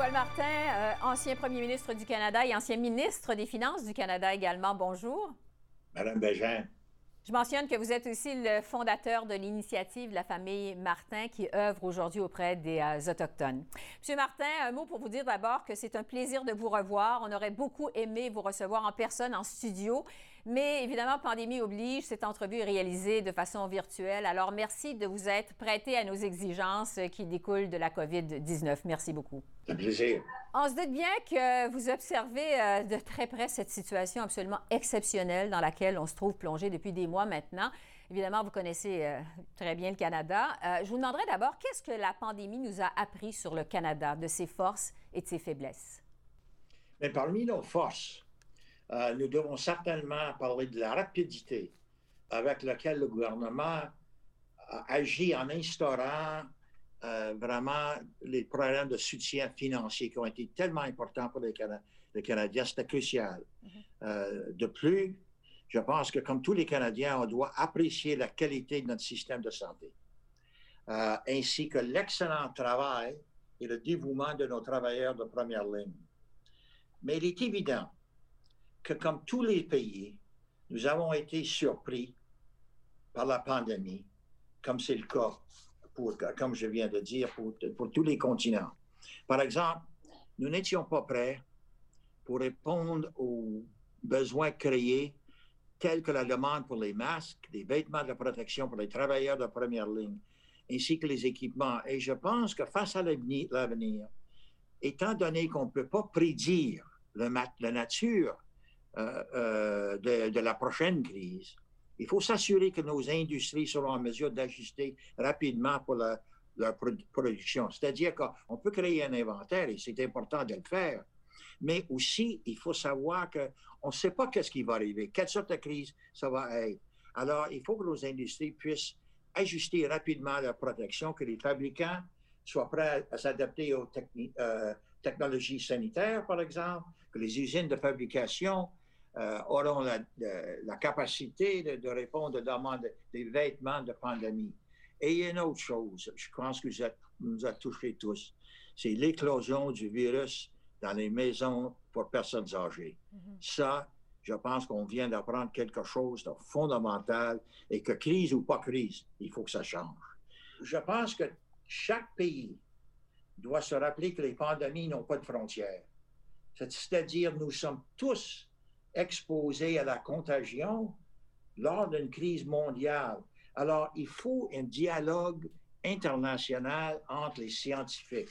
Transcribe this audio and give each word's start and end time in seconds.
Paul 0.00 0.12
Martin, 0.12 0.42
euh, 0.44 0.92
ancien 1.02 1.36
premier 1.36 1.60
ministre 1.60 1.92
du 1.92 2.06
Canada 2.06 2.46
et 2.46 2.56
ancien 2.56 2.78
ministre 2.78 3.34
des 3.34 3.44
Finances 3.44 3.84
du 3.84 3.92
Canada 3.92 4.32
également. 4.32 4.74
Bonjour. 4.74 5.34
Madame 5.94 6.18
Bégin. 6.18 6.64
Je 7.28 7.32
mentionne 7.32 7.68
que 7.68 7.76
vous 7.76 7.92
êtes 7.92 8.06
aussi 8.06 8.34
le 8.34 8.62
fondateur 8.62 9.26
de 9.26 9.34
l'initiative 9.34 10.14
la 10.14 10.24
famille 10.24 10.74
Martin 10.76 11.28
qui 11.28 11.50
œuvre 11.54 11.84
aujourd'hui 11.84 12.20
auprès 12.20 12.56
des 12.56 12.80
euh, 12.80 13.10
Autochtones. 13.10 13.66
Monsieur 14.00 14.16
Martin, 14.16 14.46
un 14.62 14.72
mot 14.72 14.86
pour 14.86 15.00
vous 15.00 15.10
dire 15.10 15.26
d'abord 15.26 15.66
que 15.66 15.74
c'est 15.74 15.94
un 15.94 16.02
plaisir 16.02 16.44
de 16.44 16.52
vous 16.52 16.70
revoir. 16.70 17.20
On 17.22 17.30
aurait 17.30 17.50
beaucoup 17.50 17.90
aimé 17.94 18.30
vous 18.30 18.40
recevoir 18.40 18.86
en 18.86 18.92
personne, 18.92 19.34
en 19.34 19.44
studio, 19.44 20.06
mais 20.46 20.84
évidemment, 20.84 21.18
pandémie 21.18 21.60
oblige, 21.60 22.04
cette 22.04 22.24
entrevue 22.24 22.58
est 22.58 22.64
réalisée 22.64 23.22
de 23.22 23.32
façon 23.32 23.66
virtuelle. 23.66 24.26
Alors, 24.26 24.52
merci 24.52 24.94
de 24.94 25.06
vous 25.06 25.28
être 25.28 25.54
prêté 25.54 25.96
à 25.96 26.04
nos 26.04 26.14
exigences 26.14 26.98
qui 27.12 27.26
découlent 27.26 27.70
de 27.70 27.76
la 27.76 27.90
COVID-19. 27.90 28.78
Merci 28.84 29.12
beaucoup. 29.12 29.42
Un 29.68 29.76
plaisir. 29.76 30.22
On 30.52 30.68
se 30.68 30.74
doute 30.74 30.90
bien 30.90 31.08
que 31.28 31.70
vous 31.70 31.88
observez 31.88 32.60
euh, 32.60 32.82
de 32.82 32.96
très 32.96 33.28
près 33.28 33.46
cette 33.46 33.70
situation 33.70 34.22
absolument 34.22 34.58
exceptionnelle 34.70 35.48
dans 35.48 35.60
laquelle 35.60 35.96
on 35.96 36.06
se 36.06 36.16
trouve 36.16 36.34
plongé 36.34 36.70
depuis 36.70 36.92
des 36.92 37.06
mois 37.06 37.24
maintenant. 37.24 37.70
Évidemment, 38.10 38.42
vous 38.42 38.50
connaissez 38.50 39.04
euh, 39.04 39.20
très 39.54 39.76
bien 39.76 39.90
le 39.90 39.96
Canada. 39.96 40.48
Euh, 40.64 40.78
je 40.82 40.90
vous 40.90 40.96
demanderai 40.96 41.22
d'abord, 41.26 41.56
qu'est-ce 41.58 41.84
que 41.84 41.92
la 41.92 42.12
pandémie 42.14 42.58
nous 42.58 42.80
a 42.80 42.90
appris 42.96 43.32
sur 43.32 43.54
le 43.54 43.62
Canada, 43.62 44.16
de 44.16 44.26
ses 44.26 44.48
forces 44.48 44.92
et 45.12 45.20
de 45.20 45.28
ses 45.28 45.38
faiblesses? 45.38 46.02
Mais 47.00 47.10
parmi 47.10 47.44
nos 47.44 47.62
forces, 47.62 48.24
nous 48.90 49.28
devons 49.28 49.56
certainement 49.56 50.34
parler 50.38 50.66
de 50.66 50.80
la 50.80 50.94
rapidité 50.94 51.72
avec 52.28 52.62
laquelle 52.62 52.98
le 52.98 53.06
gouvernement 53.06 53.82
agit 54.88 55.34
en 55.34 55.48
instaurant 55.48 56.42
euh, 57.02 57.34
vraiment 57.38 57.94
les 58.22 58.44
programmes 58.44 58.88
de 58.88 58.98
soutien 58.98 59.48
financier 59.56 60.10
qui 60.10 60.18
ont 60.18 60.26
été 60.26 60.48
tellement 60.54 60.82
importants 60.82 61.30
pour 61.30 61.40
les, 61.40 61.54
Canadiens, 62.22 62.64
c'était 62.64 62.84
crucial. 62.84 63.40
Mm-hmm. 63.64 63.68
Euh, 64.02 64.52
de 64.52 64.66
plus, 64.66 65.16
je 65.68 65.78
pense 65.78 66.10
que 66.10 66.18
comme 66.18 66.42
tous 66.42 66.52
les 66.52 66.66
Canadiens, 66.66 67.18
on 67.20 67.26
doit 67.26 67.52
apprécier 67.56 68.16
la 68.16 68.28
qualité 68.28 68.82
de 68.82 68.88
notre 68.88 69.00
système 69.02 69.40
de 69.40 69.50
santé, 69.50 69.90
euh, 70.90 71.16
ainsi 71.26 71.70
que 71.70 71.78
l'excellent 71.78 72.52
travail 72.54 73.16
et 73.60 73.66
le 73.66 73.78
dévouement 73.78 74.34
de 74.34 74.46
nos 74.46 74.60
travailleurs 74.60 75.14
de 75.14 75.24
première 75.24 75.64
ligne. 75.64 75.92
Mais 77.02 77.16
il 77.16 77.24
est 77.24 77.40
évident 77.40 77.90
que 78.82 78.94
comme 78.94 79.24
tous 79.24 79.42
les 79.42 79.62
pays, 79.62 80.16
nous 80.70 80.86
avons 80.86 81.12
été 81.12 81.44
surpris 81.44 82.14
par 83.12 83.26
la 83.26 83.40
pandémie, 83.40 84.04
comme 84.62 84.78
c'est 84.80 84.96
le 84.96 85.06
cas 85.06 85.38
comme 86.36 86.54
je 86.54 86.66
viens 86.66 86.88
de 86.88 87.00
dire, 87.00 87.28
pour, 87.34 87.54
pour 87.76 87.90
tous 87.90 88.02
les 88.02 88.18
continents. 88.18 88.70
Par 89.26 89.40
exemple, 89.40 89.80
nous 90.38 90.48
n'étions 90.48 90.84
pas 90.84 91.02
prêts 91.02 91.42
pour 92.24 92.40
répondre 92.40 93.10
aux 93.16 93.64
besoins 94.02 94.52
créés 94.52 95.14
tels 95.78 96.02
que 96.02 96.10
la 96.10 96.24
demande 96.24 96.66
pour 96.66 96.76
les 96.76 96.92
masques, 96.92 97.48
des 97.50 97.64
vêtements 97.64 98.04
de 98.04 98.12
protection 98.12 98.68
pour 98.68 98.78
les 98.78 98.88
travailleurs 98.88 99.38
de 99.38 99.46
première 99.46 99.88
ligne, 99.88 100.18
ainsi 100.70 100.98
que 100.98 101.06
les 101.06 101.24
équipements. 101.26 101.80
Et 101.86 101.98
je 101.98 102.12
pense 102.12 102.54
que 102.54 102.66
face 102.66 102.96
à 102.96 103.02
l'avenir, 103.02 104.06
étant 104.82 105.14
donné 105.14 105.48
qu'on 105.48 105.66
ne 105.66 105.70
peut 105.70 105.88
pas 105.88 106.04
prédire 106.12 106.84
le, 107.14 107.28
la 107.60 107.72
nature 107.72 108.36
euh, 108.98 109.24
euh, 109.34 110.30
de, 110.30 110.40
la 110.40 110.54
prochaine 110.54 111.02
crise, 111.02 111.54
il 111.98 112.08
faut 112.08 112.20
s'assurer 112.20 112.70
que 112.70 112.80
nos 112.80 113.08
industries 113.08 113.66
seront 113.66 113.90
en 113.90 114.00
mesure 114.00 114.30
d'ajuster 114.30 114.96
rapidement 115.18 115.78
pour 115.80 115.96
leur 115.96 116.76
production. 117.12 117.70
C'est-à-dire 117.70 118.14
qu'on 118.14 118.56
peut 118.56 118.70
créer 118.70 119.04
un 119.04 119.12
inventaire 119.12 119.68
et 119.68 119.78
c'est 119.78 119.98
important 120.00 120.44
de 120.44 120.54
le 120.54 120.62
faire. 120.68 121.04
Mais 121.60 121.84
aussi, 121.90 122.40
il 122.46 122.58
faut 122.58 122.72
savoir 122.72 123.30
qu'on 123.30 123.88
ne 123.88 123.92
sait 123.92 124.10
pas 124.10 124.28
qu'est-ce 124.28 124.50
qui 124.50 124.62
va 124.62 124.74
arriver, 124.74 125.10
quelle 125.12 125.28
sorte 125.28 125.50
de 125.50 125.56
crise 125.56 125.94
ça 126.12 126.30
va 126.30 126.50
être. 126.66 126.80
Alors, 127.14 127.48
il 127.50 127.62
faut 127.64 127.76
que 127.76 127.84
nos 127.84 128.04
industries 128.04 128.52
puissent 128.52 128.94
ajuster 129.34 129.86
rapidement 129.86 130.40
leur 130.40 130.56
protection, 130.56 131.12
que 131.12 131.24
les 131.24 131.38
fabricants 131.38 132.00
soient 132.44 132.70
prêts 132.70 133.06
à, 133.10 133.16
s'adapter 133.18 133.74
aux 133.74 133.88
euh, 134.38 134.74
technologies 135.02 135.60
sanitaires, 135.60 136.26
par 136.26 136.40
exemple, 136.40 136.84
que 137.12 137.18
les 137.18 137.40
usines 137.40 137.68
de 137.68 137.76
fabrication 137.76 138.68
auront 139.16 139.80
la, 139.80 140.76
capacité 140.76 141.62
de, 141.62 141.88
répondre 141.88 142.38
aux 142.38 142.42
demandes 142.42 142.90
des 143.12 143.24
vêtements 143.24 143.82
de 143.82 143.92
pandémie. 143.92 144.54
Et 145.00 145.12
il 145.12 145.18
y 145.18 145.24
a 145.24 145.30
une 145.30 145.38
autre 145.38 145.60
chose, 145.60 146.12
je 146.14 146.28
pense 146.36 146.60
que 146.60 146.68
nous 147.20 147.46
a 147.46 147.52
touché 147.52 147.94
tous, 147.94 148.34
c'est 148.76 148.90
l'éclosion 148.90 149.70
du 149.72 149.88
virus 149.88 150.50
dans 150.80 150.92
les 150.92 151.10
maisons 151.10 151.74
pour 151.92 152.10
personnes 152.10 152.54
âgées. 152.54 152.96
Mm-hmm. 153.14 153.36
Ça, 153.40 153.88
je 154.22 154.34
pense 154.34 154.66
qu'on 154.66 154.84
vient 154.84 155.08
d'apprendre 155.08 155.50
quelque 155.52 155.82
chose 155.82 156.24
de 156.24 156.30
fondamental 156.40 157.40
et 157.70 157.82
que 157.82 157.92
crise 157.92 158.32
ou 158.32 158.42
pas 158.42 158.58
crise, 158.58 159.04
il 159.18 159.32
faut 159.32 159.42
que 159.42 159.50
ça 159.50 159.62
change. 159.62 160.18
Je 160.62 160.76
pense 160.76 161.14
que 161.14 161.24
chaque 161.66 162.14
pays 162.16 162.56
doit 163.38 163.62
se 163.62 163.74
rappeler 163.74 164.14
que 164.14 164.22
les 164.22 164.34
pandémies 164.34 164.88
n'ont 164.88 165.04
pas 165.04 165.16
de 165.16 165.24
frontières. 165.24 165.82
C'est-à-dire, 166.54 167.34
nous 167.36 167.50
sommes 167.50 167.80
tous 167.96 168.49
exposés 168.94 169.78
à 169.78 169.84
la 169.84 169.98
contagion 169.98 170.94
lors 171.56 171.88
d'une 171.88 172.10
crise 172.10 172.44
mondiale. 172.44 173.18
Alors, 173.54 173.90
il 173.94 174.06
faut 174.06 174.48
un 174.54 174.62
dialogue 174.62 175.50
international 175.84 177.00
entre 177.08 177.40
les 177.40 177.48
scientifiques. 177.48 178.28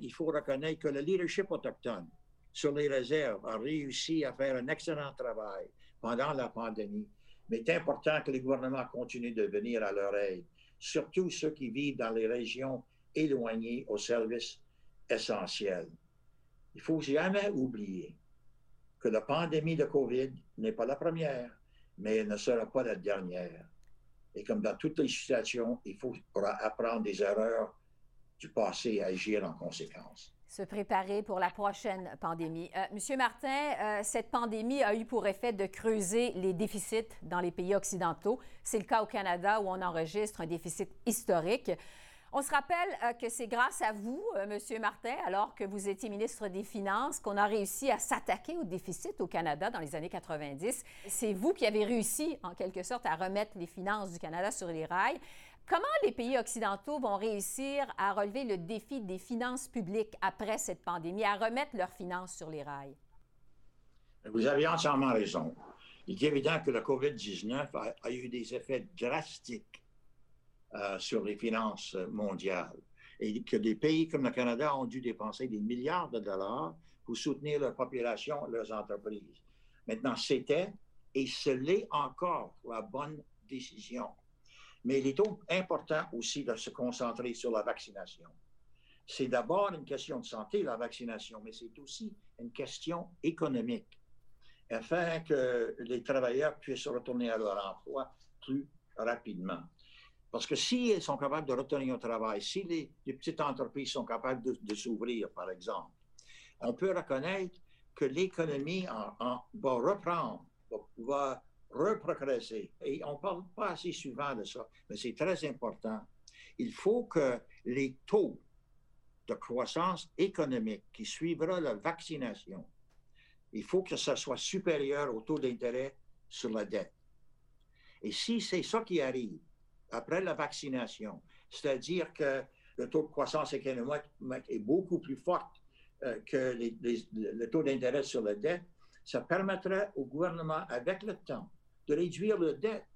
Il 0.00 0.12
faut 0.12 0.26
reconnaître 0.26 0.80
que 0.80 0.88
le 0.88 1.00
leadership 1.00 1.50
autochtone 1.50 2.08
sur 2.52 2.72
les 2.72 2.88
réserves 2.88 3.44
a 3.46 3.58
réussi 3.58 4.24
à 4.24 4.32
faire 4.32 4.56
un 4.56 4.68
excellent 4.68 5.12
travail 5.14 5.66
pendant 6.00 6.32
la 6.32 6.48
pandémie, 6.48 7.08
mais 7.48 7.62
c'est 7.64 7.76
important 7.76 8.20
que 8.22 8.30
les 8.30 8.40
gouvernements 8.40 8.86
continuent 8.92 9.34
de 9.34 9.44
venir 9.44 9.82
à 9.82 9.92
leur 9.92 10.14
aide, 10.16 10.44
surtout 10.78 11.30
ceux 11.30 11.50
qui 11.50 11.70
vivent 11.70 11.96
dans 11.96 12.10
les 12.10 12.26
régions 12.26 12.82
éloignées 13.14 13.84
aux 13.88 13.98
services 13.98 14.60
essentiels. 15.08 15.90
Il 16.74 16.80
faut 16.80 17.00
jamais 17.00 17.50
oublier 17.50 18.16
que 19.00 19.08
la 19.08 19.22
pandémie 19.22 19.76
de 19.76 19.84
COVID 19.84 20.30
n'est 20.58 20.72
pas 20.72 20.86
la 20.86 20.96
première, 20.96 21.50
mais 21.98 22.18
elle 22.18 22.28
ne 22.28 22.36
sera 22.36 22.66
pas 22.66 22.82
la 22.82 22.94
dernière. 22.94 23.66
Et 24.34 24.44
comme 24.44 24.60
dans 24.60 24.76
toutes 24.76 24.98
les 24.98 25.08
situations, 25.08 25.80
il 25.84 25.96
faut 25.96 26.14
apprendre 26.60 27.02
des 27.02 27.22
erreurs 27.22 27.74
du 28.38 28.48
passé 28.50 28.92
et 28.92 29.04
agir 29.04 29.44
en 29.44 29.52
conséquence. 29.54 30.34
Se 30.46 30.62
préparer 30.62 31.22
pour 31.22 31.38
la 31.38 31.50
prochaine 31.50 32.16
pandémie. 32.20 32.70
Euh, 32.76 32.84
Monsieur 32.92 33.16
Martin, 33.16 33.48
euh, 33.48 34.00
cette 34.02 34.30
pandémie 34.30 34.82
a 34.82 34.94
eu 34.94 35.04
pour 35.04 35.26
effet 35.26 35.52
de 35.52 35.66
creuser 35.66 36.32
les 36.32 36.52
déficits 36.52 37.06
dans 37.22 37.38
les 37.40 37.52
pays 37.52 37.74
occidentaux. 37.74 38.40
C'est 38.64 38.78
le 38.78 38.84
cas 38.84 39.02
au 39.02 39.06
Canada 39.06 39.60
où 39.60 39.68
on 39.68 39.80
enregistre 39.80 40.40
un 40.40 40.46
déficit 40.46 40.90
historique. 41.06 41.70
On 42.32 42.42
se 42.42 42.50
rappelle 42.50 42.76
euh, 43.02 43.12
que 43.14 43.28
c'est 43.28 43.48
grâce 43.48 43.82
à 43.82 43.92
vous, 43.92 44.22
euh, 44.36 44.46
Monsieur 44.46 44.78
Martin, 44.78 45.14
alors 45.26 45.52
que 45.56 45.64
vous 45.64 45.88
étiez 45.88 46.08
ministre 46.08 46.46
des 46.46 46.62
Finances, 46.62 47.18
qu'on 47.18 47.36
a 47.36 47.46
réussi 47.46 47.90
à 47.90 47.98
s'attaquer 47.98 48.56
au 48.56 48.62
déficit 48.62 49.20
au 49.20 49.26
Canada 49.26 49.68
dans 49.68 49.80
les 49.80 49.96
années 49.96 50.08
90. 50.08 50.84
C'est 51.08 51.32
vous 51.32 51.52
qui 51.52 51.66
avez 51.66 51.84
réussi, 51.84 52.38
en 52.44 52.54
quelque 52.54 52.84
sorte, 52.84 53.04
à 53.04 53.16
remettre 53.16 53.58
les 53.58 53.66
finances 53.66 54.12
du 54.12 54.20
Canada 54.20 54.52
sur 54.52 54.68
les 54.68 54.84
rails. 54.84 55.18
Comment 55.68 55.82
les 56.04 56.12
pays 56.12 56.38
occidentaux 56.38 57.00
vont 57.00 57.16
réussir 57.16 57.92
à 57.98 58.12
relever 58.12 58.44
le 58.44 58.58
défi 58.58 59.00
des 59.00 59.18
finances 59.18 59.66
publiques 59.66 60.14
après 60.22 60.58
cette 60.58 60.84
pandémie, 60.84 61.24
à 61.24 61.34
remettre 61.34 61.76
leurs 61.76 61.92
finances 61.92 62.36
sur 62.36 62.48
les 62.48 62.62
rails? 62.62 62.94
Vous 64.32 64.46
avez 64.46 64.68
entièrement 64.68 65.12
raison. 65.12 65.52
Il 66.06 66.22
est 66.22 66.28
évident 66.28 66.60
que 66.64 66.70
la 66.70 66.80
COVID-19 66.80 67.94
a 68.02 68.10
eu 68.12 68.28
des 68.28 68.54
effets 68.54 68.86
drastiques 68.96 69.79
euh, 70.74 70.98
sur 70.98 71.24
les 71.24 71.36
finances 71.36 71.96
mondiales 72.10 72.76
et 73.20 73.42
que 73.42 73.56
des 73.56 73.74
pays 73.74 74.08
comme 74.08 74.24
le 74.24 74.30
Canada 74.30 74.74
ont 74.76 74.86
dû 74.86 75.00
dépenser 75.00 75.46
des 75.46 75.58
milliards 75.58 76.10
de 76.10 76.20
dollars 76.20 76.74
pour 77.04 77.16
soutenir 77.16 77.60
leur 77.60 77.74
population, 77.74 78.46
leurs 78.46 78.72
entreprises. 78.72 79.42
Maintenant, 79.86 80.16
c'était 80.16 80.72
et 81.14 81.26
ce 81.26 81.50
l'est 81.50 81.86
encore 81.90 82.56
la 82.68 82.82
bonne 82.82 83.22
décision. 83.48 84.08
Mais 84.84 85.00
il 85.00 85.08
est 85.08 85.20
important 85.50 86.04
aussi 86.12 86.44
de 86.44 86.54
se 86.54 86.70
concentrer 86.70 87.34
sur 87.34 87.50
la 87.50 87.62
vaccination. 87.62 88.28
C'est 89.06 89.28
d'abord 89.28 89.72
une 89.72 89.84
question 89.84 90.20
de 90.20 90.24
santé, 90.24 90.62
la 90.62 90.76
vaccination, 90.76 91.40
mais 91.44 91.52
c'est 91.52 91.76
aussi 91.78 92.16
une 92.38 92.52
question 92.52 93.08
économique, 93.22 94.00
afin 94.70 95.20
que 95.20 95.74
les 95.80 96.02
travailleurs 96.02 96.58
puissent 96.60 96.86
retourner 96.86 97.28
à 97.28 97.36
leur 97.36 97.58
emploi 97.76 98.10
plus 98.40 98.66
rapidement. 98.96 99.62
Parce 100.30 100.46
que 100.46 100.54
si 100.54 100.90
elles 100.90 101.02
sont 101.02 101.16
capables 101.16 101.46
de 101.46 101.54
retenir 101.54 101.94
au 101.94 101.98
travail, 101.98 102.40
si 102.40 102.62
les, 102.62 102.90
petites 103.04 103.40
entreprises 103.40 103.90
sont 103.92 104.04
capables 104.04 104.42
de, 104.42 104.74
s'ouvrir, 104.74 105.30
par 105.30 105.50
exemple, 105.50 105.90
on 106.60 106.72
peut 106.72 106.96
reconnaître 106.96 107.58
que 107.94 108.04
l'économie 108.04 108.86
va 108.86 109.72
reprendre, 109.72 110.46
va, 110.98 111.42
reprogresser. 111.70 112.72
Et 112.84 113.02
on 113.04 113.14
ne 113.14 113.18
parle 113.18 113.44
pas 113.54 113.70
assez 113.70 113.92
souvent 113.92 114.34
de 114.34 114.44
ça, 114.44 114.68
mais 114.88 114.96
c'est 114.96 115.14
très 115.14 115.44
important. 115.48 116.00
Il 116.58 116.72
faut 116.72 117.04
que 117.04 117.40
les 117.64 117.96
taux 118.06 118.40
de 119.26 119.34
croissance 119.34 120.10
économique 120.18 120.84
qui 120.92 121.04
suivra 121.04 121.60
la 121.60 121.74
vaccination, 121.74 122.66
il 123.52 123.64
faut 123.64 123.82
que 123.82 123.96
ça 123.96 124.16
soit 124.16 124.36
supérieur 124.36 125.14
au 125.14 125.20
taux 125.20 125.38
d'intérêt 125.38 125.96
sur 126.28 126.50
la 126.50 126.64
dette. 126.64 126.92
Et 128.02 128.12
si 128.12 128.40
c'est 128.40 128.62
ça 128.62 128.82
qui 128.82 129.00
arrive 129.00 129.38
après 129.90 130.20
la 130.20 130.34
vaccination, 130.34 131.20
c'est-à-dire 131.48 132.12
que 132.12 132.42
le 132.76 132.88
taux 132.88 133.02
de 133.02 133.08
croissance 133.08 133.52
économique 133.52 134.02
est 134.48 134.58
beaucoup 134.58 134.98
plus 134.98 135.16
fort 135.16 135.52
euh, 136.04 136.20
que 136.26 136.56
le 136.56 137.50
taux 137.50 137.62
d'intérêt 137.62 138.02
sur 138.02 138.22
la 138.22 138.34
dette, 138.34 138.62
ça 139.04 139.20
permettrait 139.20 139.90
au 139.96 140.04
gouvernement, 140.04 140.64
avec 140.68 141.02
le 141.02 141.16
temps, 141.16 141.50
de 141.86 141.94
réduire 141.94 142.38
la 142.38 142.52
dette 142.54 142.86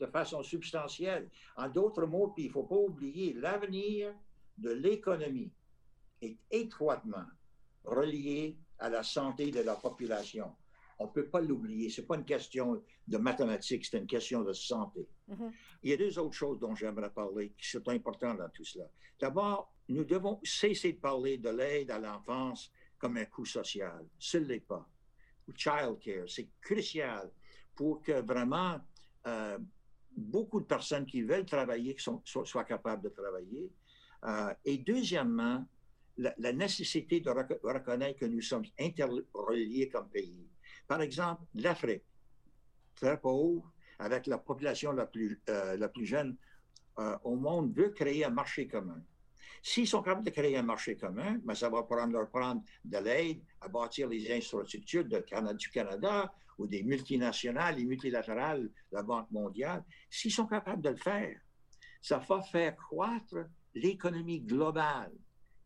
de 0.00 0.06
façon 0.06 0.42
substantielle. 0.42 1.28
En 1.56 1.68
d'autres 1.68 2.06
mots, 2.06 2.34
il 2.36 2.46
ne 2.46 2.52
faut 2.52 2.64
pas 2.64 2.76
oublier, 2.76 3.34
l'avenir 3.34 4.14
de 4.56 4.70
l'économie 4.70 5.52
est 6.20 6.36
étroitement 6.50 7.26
relié 7.84 8.56
à 8.78 8.88
la 8.88 9.02
santé 9.02 9.50
de 9.50 9.60
la 9.60 9.74
population. 9.74 10.54
On 10.98 11.06
ne 11.06 11.10
peut 11.12 11.28
pas 11.28 11.40
l'oublier. 11.40 11.90
Ce 11.90 12.00
n'est 12.00 12.06
pas 12.06 12.16
une 12.16 12.24
question 12.24 12.82
de 13.06 13.18
mathématiques, 13.18 13.86
c'est 13.86 13.98
une 13.98 14.06
question 14.06 14.42
de 14.42 14.52
santé. 14.52 15.06
Mm-hmm. 15.28 15.52
Il 15.82 15.90
y 15.90 15.92
a 15.92 15.96
deux 15.96 16.18
autres 16.18 16.34
choses 16.34 16.58
dont 16.58 16.74
j'aimerais 16.74 17.10
parler 17.10 17.52
qui 17.58 17.68
sont 17.68 17.86
importantes 17.88 18.38
dans 18.38 18.48
tout 18.48 18.64
cela. 18.64 18.88
D'abord, 19.20 19.72
nous 19.88 20.04
devons 20.04 20.40
cesser 20.42 20.92
de 20.92 20.98
parler 20.98 21.38
de 21.38 21.50
l'aide 21.50 21.90
à 21.90 21.98
l'enfance 21.98 22.72
comme 22.98 23.16
un 23.16 23.24
coût 23.24 23.44
social. 23.44 24.06
Ce 24.18 24.38
n'est 24.38 24.60
pas. 24.60 24.88
Child 25.54 25.98
care, 26.00 26.28
c'est 26.28 26.48
crucial 26.60 27.30
pour 27.74 28.02
que 28.02 28.20
vraiment 28.20 28.78
euh, 29.26 29.58
beaucoup 30.16 30.60
de 30.60 30.66
personnes 30.66 31.06
qui 31.06 31.22
veulent 31.22 31.46
travailler 31.46 31.96
soient, 31.98 32.64
capables 32.64 33.02
de 33.02 33.08
travailler. 33.08 33.70
Euh, 34.24 34.52
et 34.64 34.78
deuxièmement, 34.78 35.64
la, 36.18 36.52
nécessité 36.52 37.20
de 37.20 37.30
reconnaître 37.30 38.18
que 38.18 38.26
nous 38.26 38.40
sommes 38.40 38.64
interreliés 38.78 39.88
comme 39.88 40.08
pays. 40.08 40.48
Par 40.86 41.00
exemple, 41.00 41.42
l'Afrique, 41.54 42.02
très 42.96 43.18
pauvre, 43.20 43.72
avec 43.98 44.26
la 44.26 44.38
population 44.38 44.92
la 44.92 45.06
plus, 45.06 45.40
euh, 45.48 45.88
jeune 46.02 46.36
euh, 46.98 47.16
au 47.24 47.36
monde, 47.36 47.74
veut 47.74 47.90
créer 47.90 48.24
un 48.24 48.30
marché 48.30 48.66
commun. 48.66 49.02
S'ils 49.62 49.88
sont 49.88 50.02
capables 50.02 50.24
de 50.24 50.30
créer 50.30 50.56
un 50.56 50.62
marché 50.62 50.96
commun, 50.96 51.32
mais 51.32 51.46
ben, 51.46 51.54
ça 51.54 51.68
va 51.68 51.82
prendre, 51.82 52.12
leur 52.12 52.28
prendre 52.30 52.62
de 52.84 52.98
l'aide 52.98 53.42
à 53.60 53.68
bâtir 53.68 54.08
les 54.08 54.30
infrastructures 54.32 55.04
de 55.04 55.18
Canada, 55.18 55.54
du 55.54 55.68
Canada 55.70 56.32
ou 56.58 56.66
des 56.66 56.82
multinationales, 56.82 57.76
les 57.76 57.84
multilatérales, 57.84 58.70
la 58.92 59.02
Banque 59.02 59.30
mondiale. 59.30 59.84
S'ils 60.10 60.32
sont 60.32 60.46
capables 60.46 60.82
de 60.82 60.90
le 60.90 60.96
faire, 60.96 61.40
ça 62.00 62.18
va 62.18 62.42
faire 62.42 62.76
croître 62.76 63.36
l'économie 63.74 64.40
globale 64.40 65.12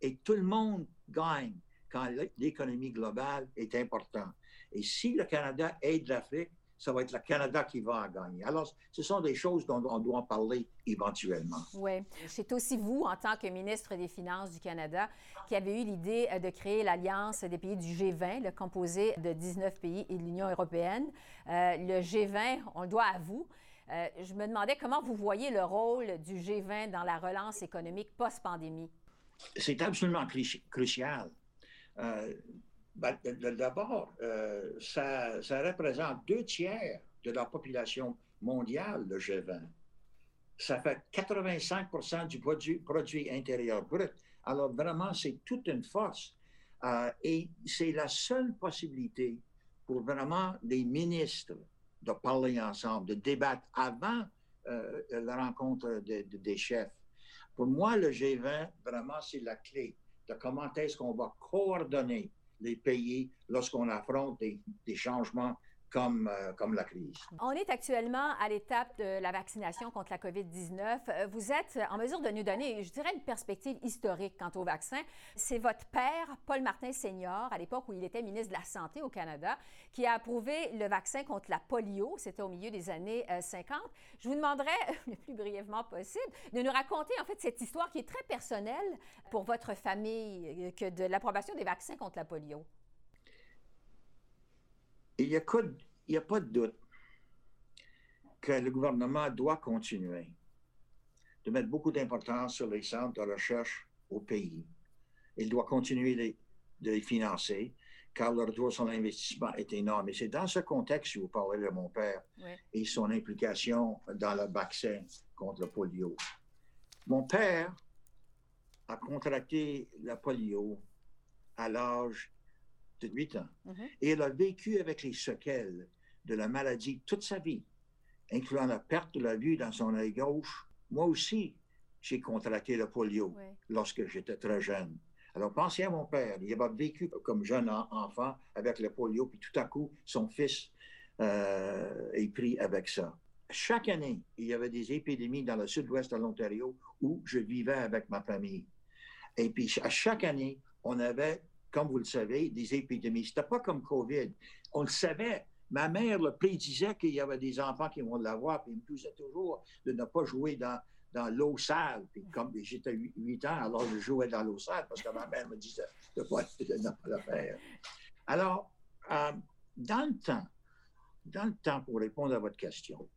et 0.01 0.17
tout 0.25 0.35
le 0.35 0.43
monde 0.43 0.87
gagne 1.09 1.55
quand 1.91 2.09
l'économie 2.39 2.91
globale 2.91 3.49
est 3.57 3.75
importante. 3.75 4.33
Et 4.73 4.83
si 4.83 5.15
le 5.15 5.25
Canada 5.25 5.77
aide 5.83 6.09
l'Afrique, 6.09 6.51
ça 6.83 6.93
va 6.93 7.03
être 7.03 7.13
le 7.13 7.21
Canada 7.21 7.63
qui 7.63 7.79
va 7.79 8.07
en 8.07 8.09
gagner. 8.09 8.43
Alors, 8.43 8.69
ce 8.91 9.05
sont 9.05 9.21
des 9.21 9.37
choses 9.37 9.65
dont 9.67 9.81
on 9.89 10.01
doit 10.01 10.27
parler 10.27 10.67
éventuellement. 10.85 11.63
Oui. 11.75 12.03
C'est 12.27 12.51
aussi 12.51 12.77
vous, 12.77 13.05
en 13.05 13.15
tant 13.15 13.37
que 13.37 13.47
ministre 13.47 13.95
des 13.95 14.09
Finances 14.09 14.51
du 14.51 14.59
Canada, 14.59 15.09
qui 15.47 15.55
avez 15.55 15.81
eu 15.81 15.85
l'idée 15.85 16.27
euh, 16.33 16.41
de 16.41 16.51
créer 16.51 16.83
l'Alliance 16.83 17.45
des 17.45 17.57
pays 17.57 17.77
du 17.77 17.87
G20, 17.87 18.43
le 18.43 18.51
composé 18.51 19.15
de 19.19 19.33
19 19.33 19.81
pays 19.81 20.07
et 20.09 20.17
de 20.17 20.23
l'Union 20.25 20.51
européenne. 20.51 21.07
Euh, 21.49 21.77
le 21.77 22.01
G20, 22.01 22.63
on 22.75 22.83
le 22.83 22.89
doit 22.89 23.05
à 23.15 23.21
vous. 23.21 23.47
Euh, 23.93 24.09
je 24.21 24.35
me 24.35 24.49
demandais 24.49 24.75
comment 24.75 25.01
vous 25.03 25.15
voyez 25.15 25.53
le 25.53 25.63
rôle 25.63 26.19
du 26.19 26.35
G20 26.35 26.91
dans 26.91 27.05
la 27.05 27.19
relance 27.19 27.63
économique 27.63 28.09
post-pandémie. 28.17 28.91
C'est 29.55 29.81
absolument 29.83 30.27
crucial. 30.69 31.31
Euh, 31.99 32.35
ben, 32.95 33.17
d'abord, 33.57 34.15
euh, 34.23 34.73
ça, 34.81 35.41
représente 35.63 36.27
deux 36.27 36.45
tiers 36.45 37.01
de 37.25 37.31
la 37.31 37.47
population 37.47 38.17
mondiale, 38.41 39.05
le 39.09 39.19
G20. 39.19 39.61
Ça 40.59 40.81
fait 40.81 40.99
85% 41.13 42.27
du 42.29 42.39
produit, 42.81 43.31
intérieur 43.31 43.83
brut. 43.83 44.13
Alors 44.45 44.73
vraiment, 44.73 45.15
c'est 45.15 45.39
toute 45.45 45.67
une 45.69 45.83
force. 45.83 46.35
Euh, 46.85 47.11
et 47.23 47.49
c'est 47.65 47.93
la 47.93 48.09
seule 48.09 48.55
possibilité 48.57 49.39
pour 49.87 50.03
vraiment 50.03 50.55
les 50.63 50.85
ministres 50.85 51.57
de 52.03 52.13
parler 52.13 52.61
ensemble, 52.61 53.07
de 53.09 53.15
débattre 53.15 53.63
avant 53.75 54.25
la 55.11 55.37
rencontre 55.37 56.01
des 56.01 56.57
chefs. 56.57 56.93
Pour 57.57 57.67
moi, 57.67 57.97
le 57.97 58.11
G20, 58.11 58.71
vraiment, 58.85 59.21
c'est 59.21 59.41
la 59.41 59.57
clé 59.57 59.97
de 60.29 60.35
comment 60.35 60.73
est-ce 60.75 60.97
qu'on 60.97 61.13
va 61.13 61.35
coordonner 61.39 62.31
les 62.63 62.77
pays 62.77 63.31
lorsqu'on 63.49 63.89
affronte 63.89 64.39
des, 64.41 64.61
des 64.87 64.95
changements 64.97 65.57
comme, 65.93 66.29
euh, 66.29 66.53
comme 66.55 66.75
la 66.75 66.85
crise. 66.85 67.15
On 67.41 67.51
est 67.51 67.69
actuellement 67.69 68.33
à 68.41 68.49
l'étape 68.49 68.97
de 68.99 69.21
la 69.21 69.31
vaccination 69.31 69.91
contre 69.91 70.11
la 70.11 70.19
COVID-19. 70.19 71.01
Euh, 71.09 71.27
vous 71.31 71.53
êtes 71.53 71.79
en 71.91 71.99
mesure 71.99 72.21
de 72.21 72.31
nous 72.31 72.43
donner, 72.43 72.83
je 72.83 72.91
dirais, 72.91 73.11
une 73.15 73.21
perspective 73.21 73.79
historique 73.83 74.35
quant 74.39 74.51
au 74.59 74.65
vaccin. 74.65 75.01
C'est 75.37 75.59
votre 75.59 75.85
père, 75.87 76.27
Paul 76.47 76.63
Martin 76.63 76.93
Senior, 76.93 77.53
à 77.53 77.59
l'époque 77.59 77.85
où 77.89 77.93
il 77.93 78.03
était 78.03 78.23
ministre 78.23 78.49
de 78.49 78.59
la 78.59 78.65
Santé 78.65 79.03
au 79.03 79.11
Canada, 79.11 79.59
qui 79.93 80.07
a 80.07 80.15
approuvé 80.15 80.71
le 80.73 80.89
vaccin 80.89 81.25
contre 81.25 81.51
la 81.51 81.61
polio. 81.61 82.15
C'était 82.17 82.43
au 82.43 82.49
milieu 82.49 82.71
des 82.71 82.89
années 82.89 83.27
50. 83.41 83.77
Euh, 83.77 83.89
je 84.21 84.29
vous 84.29 84.35
demanderai, 84.35 84.71
le 85.07 85.17
plus 85.17 85.35
brièvement 85.35 85.85
possible, 85.85 86.33
de 86.53 86.63
nous 86.63 86.73
raconter 86.73 87.15
en 87.21 87.25
fait 87.25 87.41
cette 87.41 87.61
histoire 87.61 87.91
qui 87.91 87.99
est 87.99 88.09
très 88.09 88.23
personnelle 88.25 88.99
pour 89.31 89.43
votre 89.43 89.75
famille 89.75 90.73
que 90.75 90.89
de 90.89 91.05
l'approbation 91.05 91.55
des 91.55 91.65
vaccins 91.65 91.97
contre 91.97 92.19
la 92.19 92.25
polio. 92.25 92.65
Il 95.19 95.29
n'y 95.29 95.37
a, 95.37 96.21
pas 96.21 96.41
de 96.41 96.47
doute 96.47 96.75
que 98.41 98.53
le 98.53 98.71
gouvernement 98.71 99.31
doit 99.31 99.59
continuer 99.59 100.31
de 101.45 101.51
mettre 101.51 101.69
beaucoup 101.69 101.93
d'importance 101.93 102.55
sur 102.55 102.69
les 102.69 102.83
centres 102.83 103.21
de 103.25 103.31
recherche 103.31 103.87
au 104.11 104.21
pays. 104.21 104.65
Il 105.37 105.49
doit 105.49 105.65
continuer 105.65 106.37
de, 106.81 106.91
les 106.91 107.01
financer 107.01 107.75
car 108.15 108.33
le 108.33 108.45
retour 108.45 108.73
sur 108.73 108.85
l'investissement 108.85 109.55
est 109.55 109.73
énorme. 109.73 110.09
Et 110.11 110.13
c'est 110.13 110.29
dans 110.29 110.47
ce 110.47 110.59
contexte 110.59 111.15
que 111.15 111.21
vous 111.21 111.29
parlez 111.29 111.59
de 111.59 111.71
mon 111.71 111.89
père 111.89 112.23
et 112.73 112.85
son 112.85 113.11
implication 113.11 114.01
dans 114.15 114.35
le 114.35 114.53
vaccin 114.53 115.03
contre 115.35 115.63
le 115.63 115.69
polio. 115.69 116.15
Mon 117.07 117.23
père 117.25 117.75
a 118.89 118.97
contracté 118.97 119.89
la 120.03 120.17
polio 120.17 120.81
à 121.57 121.69
l'âge 121.69 122.31
de 122.31 122.42
8 123.09 123.37
ans. 123.37 123.49
Mm-hmm. 123.67 123.89
Et 124.01 124.11
elle 124.11 124.23
a 124.23 124.29
vécu 124.29 124.79
avec 124.79 125.03
les 125.03 125.13
séquelles 125.13 125.89
de 126.25 126.35
la 126.35 126.49
maladie 126.49 127.01
toute 127.07 127.23
sa 127.23 127.39
vie, 127.39 127.65
incluant 128.33 128.67
la 128.67 128.79
perte 128.79 129.15
de 129.15 129.21
la 129.21 129.37
vue 129.37 129.57
dans 129.57 129.73
son 129.73 129.95
œil 129.95 130.13
gauche. 130.13 130.69
Moi 130.91 131.05
aussi, 131.07 131.55
j'ai 132.01 132.21
contracté 132.21 132.77
le 132.77 132.91
polio 132.91 133.35
lorsque 133.69 134.07
j'étais 134.07 134.37
très 134.37 134.61
jeune. 134.61 134.99
Alors, 135.35 135.53
pensez 135.53 135.83
à 135.85 135.91
mon 135.91 136.05
père. 136.05 136.37
Il 136.43 136.53
avait 136.53 136.75
vécu 136.75 137.09
comme 137.23 137.45
jeune 137.45 137.71
enfant 137.71 138.35
avec 138.55 138.79
le 138.81 138.91
polio, 138.91 139.27
puis 139.27 139.39
tout 139.39 139.59
à 139.59 139.65
coup, 139.65 139.91
son 140.05 140.29
fils 140.29 140.71
euh, 141.21 142.11
est 142.13 142.29
pris 142.29 142.59
avec 142.59 142.89
ça. 142.89 143.17
Chaque 143.49 143.89
année, 143.89 144.21
il 144.37 144.47
y 144.47 144.55
avait 144.55 144.71
des 144.71 144.93
épidémies 144.93 145.43
dans 145.43 145.57
le 145.57 145.67
sud-ouest 145.67 146.11
de 146.11 146.17
l'Ontario 146.17 146.77
où 147.01 147.23
je 147.25 147.39
vivais 147.39 147.75
avec 147.75 148.09
ma 148.11 148.23
famille. 148.23 148.67
Et 149.37 149.49
puis, 149.51 149.73
à 149.83 149.89
chaque 149.89 150.25
année, 150.25 150.59
on 150.85 150.99
avait 150.99 151.43
comme 151.73 151.89
vous 151.89 151.99
le 151.99 152.05
savez, 152.05 152.51
des 152.51 152.75
épidémies. 152.75 153.25
C'était 153.25 153.43
pas 153.43 153.61
comme 153.61 153.83
COVID. 153.83 154.31
On 154.73 154.83
le 154.83 154.89
savait. 154.89 155.47
Ma 155.71 155.89
mère 155.89 156.19
le 156.19 156.37
prédisait 156.37 156.95
qu'il 156.97 157.15
y 157.15 157.21
avait 157.21 157.39
des 157.39 157.59
enfants 157.59 157.89
qui 157.89 158.03
vont 158.03 158.17
l'avoir, 158.17 158.63
puis 158.63 158.73
il 158.73 158.77
me 158.77 158.83
poussait 158.83 159.15
toujours 159.17 159.65
de 159.87 159.93
ne 159.93 160.05
pas 160.05 160.25
jouer 160.25 160.57
dans, 160.57 160.79
dans 161.15 161.35
l'eau 161.35 161.57
sale. 161.57 162.07
Puis 162.13 162.25
comme 162.31 162.53
j'étais 162.61 162.93
8 162.93 163.45
ans, 163.47 163.63
alors 163.63 163.87
je 163.87 163.99
jouais 163.99 164.29
dans 164.29 164.43
l'eau 164.43 164.59
sale 164.59 164.87
parce 164.87 165.03
que 165.03 165.09
ma 165.09 165.27
mère 165.29 165.49
me 165.49 165.57
disait 165.57 165.83
de, 166.15 166.23
ne 166.23 166.29
pas 166.29 167.09
le 167.09 167.19
faire. 167.21 167.59
Alors, 168.27 168.71
euh, 169.11 169.33
dans 169.77 170.07
le 170.07 170.19
temps, 170.19 170.47
dans 171.25 171.45
le 171.45 171.55
temps, 171.55 171.81
pour 171.81 172.01
répondre 172.01 172.35
à 172.35 172.39
votre 172.39 172.57
question, 172.57 173.09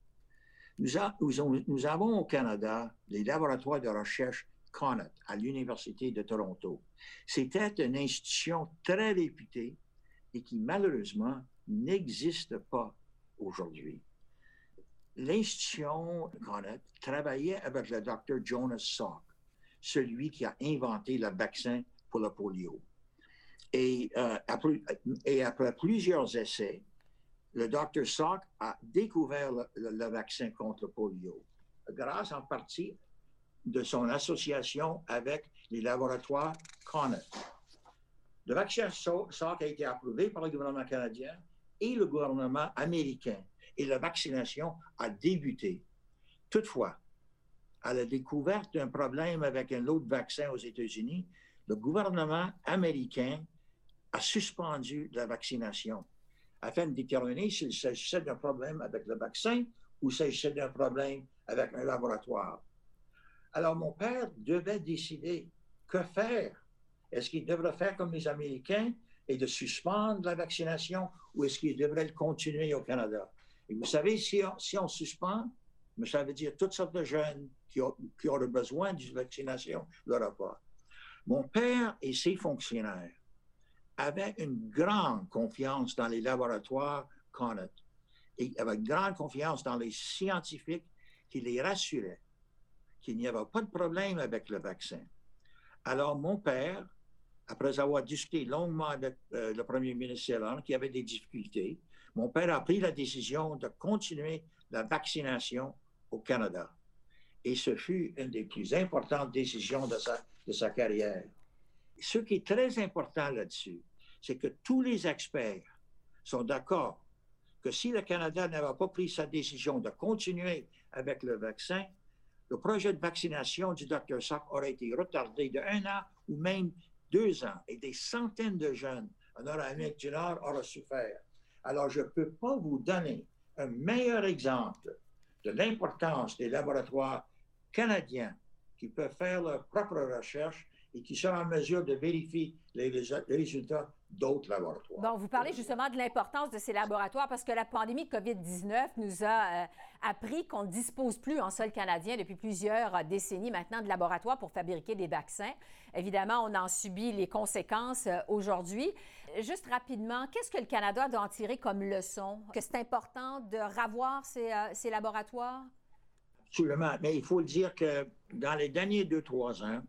nous 0.77 1.85
avons 1.85 2.19
au 2.19 2.25
Canada 2.25 2.93
des 3.07 3.23
laboratoires 3.23 3.81
de 3.81 3.89
recherche 3.89 4.47
Connaught 4.75 5.11
à 5.27 5.37
l'Université 5.37 6.11
de 6.11 6.21
Toronto. 6.23 6.81
C'était 7.25 7.73
une 7.85 7.95
institution 7.95 8.67
très 8.83 9.13
réputée 9.13 9.77
et 10.33 10.41
qui 10.41 10.57
malheureusement 10.57 11.41
n'existe 11.67 12.57
pas 12.57 12.93
aujourd'hui. 13.39 14.01
L'institution 15.15 16.29
Connaught 16.43 16.81
travaillait 16.99 17.61
avec 17.61 17.89
le 17.89 18.01
docteur 18.01 18.39
Jonas 18.43 18.93
Salk, 18.97 19.23
celui 19.79 20.29
qui 20.29 20.43
a 20.43 20.53
inventé 20.61 21.17
le 21.17 21.29
vaccin 21.29 21.81
pour 22.09 22.19
le 22.19 22.31
polio. 22.31 22.81
Et, 23.71 24.09
euh, 24.17 24.37
après, 24.45 25.75
plusieurs 25.77 26.35
essais, 26.35 26.83
le 27.53 27.69
docteur 27.69 28.05
Salk 28.05 28.41
a 28.59 28.77
découvert 28.83 29.53
le, 29.53 29.89
le 29.89 30.05
vaccin 30.07 30.51
contre 30.51 30.87
le 30.87 30.91
polio, 30.91 31.45
grâce 31.93 32.33
en 32.33 32.41
partie 32.41 32.97
de 33.65 33.83
son 33.83 34.09
association 34.09 35.03
avec 35.07 35.49
les 35.71 35.81
laboratoires 35.81 36.53
Connett. 36.85 37.25
Le 38.45 38.53
vaccin 38.53 38.89
Salk 38.89 39.61
a 39.61 39.65
été 39.65 39.85
approuvé 39.85 40.29
par 40.29 40.43
le 40.43 40.51
gouvernement 40.51 40.85
canadien 40.85 41.33
et 41.81 41.95
le 41.95 42.05
gouvernement 42.05 42.69
américain 42.75 43.43
et 43.77 43.85
la 43.85 43.97
vaccination 43.97 44.73
a 44.97 45.09
débuté. 45.09 45.83
Toutefois, 46.49 46.97
à 47.81 47.93
la 47.93 48.05
découverte 48.05 48.73
d'un 48.73 48.87
problème 48.87 49.43
avec 49.43 49.71
un 49.71 49.85
autre 49.87 50.07
vaccin 50.07 50.49
aux 50.51 50.57
États-Unis, 50.57 51.27
le 51.67 51.75
gouvernement 51.75 52.51
américain 52.65 53.43
a 54.11 54.19
suspendu 54.19 55.09
la 55.13 55.25
vaccination 55.25 56.05
afin 56.61 56.87
de 56.87 56.93
déterminer 56.93 57.49
s'il 57.49 57.73
s'agissait 57.73 58.21
d'un 58.21 58.35
problème 58.35 58.81
avec 58.81 59.05
le 59.05 59.15
vaccin 59.15 59.63
ou 60.01 60.09
s'agissait 60.09 60.51
d'un 60.51 60.69
problème 60.69 61.25
avec 61.47 61.73
un 61.73 61.83
laboratoire. 61.83 62.63
Alors 63.55 63.77
mon 63.77 63.93
père 63.93 64.29
devait 64.35 64.79
décider 64.79 65.49
que 65.87 66.03
faire. 66.03 66.61
Est-ce 67.09 67.29
qu'il 67.29 67.45
devrait 67.45 67.71
faire 67.71 67.95
comme 67.95 68.11
les 68.11 68.27
Américains 68.27 68.93
et 69.29 69.37
de 69.37 69.47
suspendre 69.47 70.25
la 70.25 70.35
vaccination 70.35 71.09
ou 71.33 71.45
est-ce 71.45 71.59
qu'il 71.59 71.77
devrait 71.77 72.03
le 72.03 72.11
continuer 72.11 72.73
au 72.73 72.81
Canada? 72.81 73.31
Et 73.69 73.75
vous 73.75 73.85
savez, 73.85 74.17
si 74.17 74.43
on, 74.43 74.59
si 74.59 74.77
on 74.77 74.89
suspend, 74.89 75.49
ça 76.05 76.25
veut 76.25 76.33
dire 76.33 76.51
toutes 76.57 76.73
sortes 76.73 76.93
de 76.93 77.05
jeunes 77.05 77.49
qui, 77.69 77.81
ont, 77.81 77.95
qui 78.19 78.27
auraient 78.27 78.49
besoin 78.49 78.93
d'une 78.93 79.15
vaccination 79.15 79.87
n'auront 80.05 80.33
pas. 80.33 80.61
Mon 81.25 81.43
père 81.43 81.97
et 82.01 82.11
ses 82.11 82.35
fonctionnaires 82.35 83.15
avaient 83.95 84.35
une 84.37 84.69
grande 84.69 85.29
confiance 85.29 85.95
dans 85.95 86.09
les 86.09 86.19
laboratoires 86.19 87.07
Connett 87.31 87.71
et 88.37 88.51
avaient 88.57 88.75
une 88.75 88.83
grande 88.83 89.15
confiance 89.15 89.63
dans 89.63 89.77
les 89.77 89.91
scientifiques 89.91 90.85
qui 91.29 91.39
les 91.39 91.61
rassuraient 91.61 92.19
qu'il 93.05 93.17
n'y 93.17 93.27
avait 93.27 93.45
pas 93.53 93.61
de 93.61 93.69
problème 93.69 94.17
avec 94.17 94.49
le 94.49 94.59
vaccin. 94.59 95.01
Alors, 95.85 96.17
mon 96.17 96.37
père, 96.37 96.83
après 97.47 97.79
avoir 97.79 98.01
discuté 98.01 98.45
longuement 98.45 98.87
avec 98.87 99.15
euh, 99.33 99.53
le 99.53 99.63
premier 99.63 99.93
ministre 99.93 100.63
qui 100.65 100.73
avait 100.73 100.89
des 100.89 101.03
difficultés, 101.03 101.79
mon 102.15 102.29
père 102.29 102.51
a 102.51 102.61
pris 102.61 102.79
la 102.79 102.91
décision 102.91 103.57
de 103.57 103.67
continuer 103.67 104.43
la 104.71 104.81
vaccination 104.81 105.75
au 106.09 106.19
Canada. 106.19 106.71
Et 107.43 107.55
ce 107.55 107.75
fut 107.75 108.15
une 108.17 108.31
des 108.31 108.45
plus 108.45 108.73
importantes 108.73 109.31
décisions 109.31 109.85
de 109.85 109.97
sa, 109.97 110.25
de 110.47 110.51
sa 110.51 110.71
carrière. 110.71 111.25
Ce 112.01 112.17
qui 112.17 112.35
est 112.35 112.47
très 112.47 112.79
important 112.79 113.29
là-dessus, 113.29 113.83
c'est 114.19 114.37
que 114.37 114.47
tous 114.63 114.81
les 114.81 115.05
experts 115.05 115.61
sont 116.23 116.43
d'accord 116.43 117.05
que 117.61 117.69
si 117.69 117.91
le 117.91 118.01
Canada 118.01 118.47
n'avait 118.47 118.75
pas 118.75 118.87
pris 118.87 119.09
sa 119.09 119.27
décision 119.27 119.77
de 119.77 119.91
continuer 119.91 120.67
avec 120.91 121.21
le 121.21 121.37
vaccin, 121.37 121.85
le 122.49 122.59
projet 122.59 122.93
de 122.93 122.99
vaccination 122.99 123.73
du 123.73 123.85
Dr. 123.85 124.21
Sack 124.21 124.43
aurait 124.51 124.71
été 124.71 124.93
retardé 124.95 125.49
de 125.49 125.59
un 125.59 125.85
an 125.85 126.01
ou 126.27 126.37
même 126.37 126.71
deux 127.11 127.43
ans 127.43 127.59
et 127.67 127.77
des 127.77 127.93
centaines 127.93 128.57
de 128.57 128.73
jeunes 128.73 129.09
en 129.35 129.47
Amérique 129.47 129.97
du 129.97 130.11
Nord 130.11 130.39
auraient 130.43 130.63
souffert. 130.63 131.19
Alors, 131.63 131.89
je 131.89 132.01
ne 132.01 132.05
peux 132.07 132.31
pas 132.31 132.55
vous 132.55 132.79
donner 132.79 133.25
un 133.57 133.67
meilleur 133.67 134.25
exemple 134.25 134.97
de 135.43 135.51
l'importance 135.51 136.37
des 136.37 136.49
laboratoires 136.49 137.27
canadiens 137.71 138.35
qui 138.77 138.89
peuvent 138.89 139.15
faire 139.15 139.41
leurs 139.41 139.65
propres 139.65 140.15
recherches 140.15 140.67
et 140.95 141.01
qui 141.01 141.15
sont 141.15 141.27
en 141.27 141.45
mesure 141.45 141.83
de 141.83 141.93
vérifier 141.93 142.55
les, 142.73 142.89
résultats 143.27 143.89
d'autres 144.09 144.49
laboratoires. 144.49 145.01
Bon, 145.01 145.17
vous 145.17 145.27
parlez 145.27 145.51
justement 145.51 145.89
de 145.89 145.97
l'importance 145.97 146.49
de 146.49 146.57
ces 146.57 146.71
laboratoires 146.71 147.27
parce 147.27 147.43
que 147.43 147.51
la 147.51 147.65
pandémie 147.65 148.05
de 148.05 148.09
COVID-19 148.09 148.91
nous 148.97 149.23
a 149.23 149.63
euh, 149.63 149.65
appris 150.01 150.47
qu'on 150.47 150.63
ne 150.63 150.71
dispose 150.71 151.17
plus 151.17 151.41
en 151.41 151.49
sol 151.49 151.71
canadien 151.73 152.15
depuis 152.15 152.35
plusieurs 152.35 153.03
décennies 153.03 153.51
maintenant 153.51 153.81
de 153.81 153.89
laboratoires 153.89 154.39
pour 154.39 154.51
fabriquer 154.51 154.95
des 154.95 155.07
vaccins. 155.07 155.51
Évidemment, 155.93 156.45
on 156.45 156.55
en 156.55 156.69
subit 156.69 157.11
les 157.11 157.27
conséquences 157.27 158.07
euh, 158.07 158.19
aujourd'hui. 158.29 158.89
Juste 159.41 159.67
rapidement, 159.69 160.27
qu'est-ce 160.31 160.49
que 160.49 160.59
le 160.59 160.65
Canada 160.65 161.09
doit 161.09 161.19
en 161.19 161.27
tirer 161.27 161.57
comme 161.57 161.83
leçon? 161.83 162.39
Que 162.53 162.61
c'est 162.61 162.75
important 162.75 163.41
de 163.41 163.57
ravoir 163.57 164.23
ces, 164.23 164.49
euh, 164.49 164.69
ces 164.73 164.89
laboratoires? 164.89 165.65
Absolument. 166.47 166.93
Mais 167.01 167.17
il 167.17 167.23
faut 167.23 167.39
le 167.39 167.45
dire 167.45 167.75
que 167.75 168.07
dans 168.33 168.55
les 168.55 168.69
derniers 168.69 169.03
deux, 169.03 169.21
trois 169.21 169.61
ans, 169.61 169.81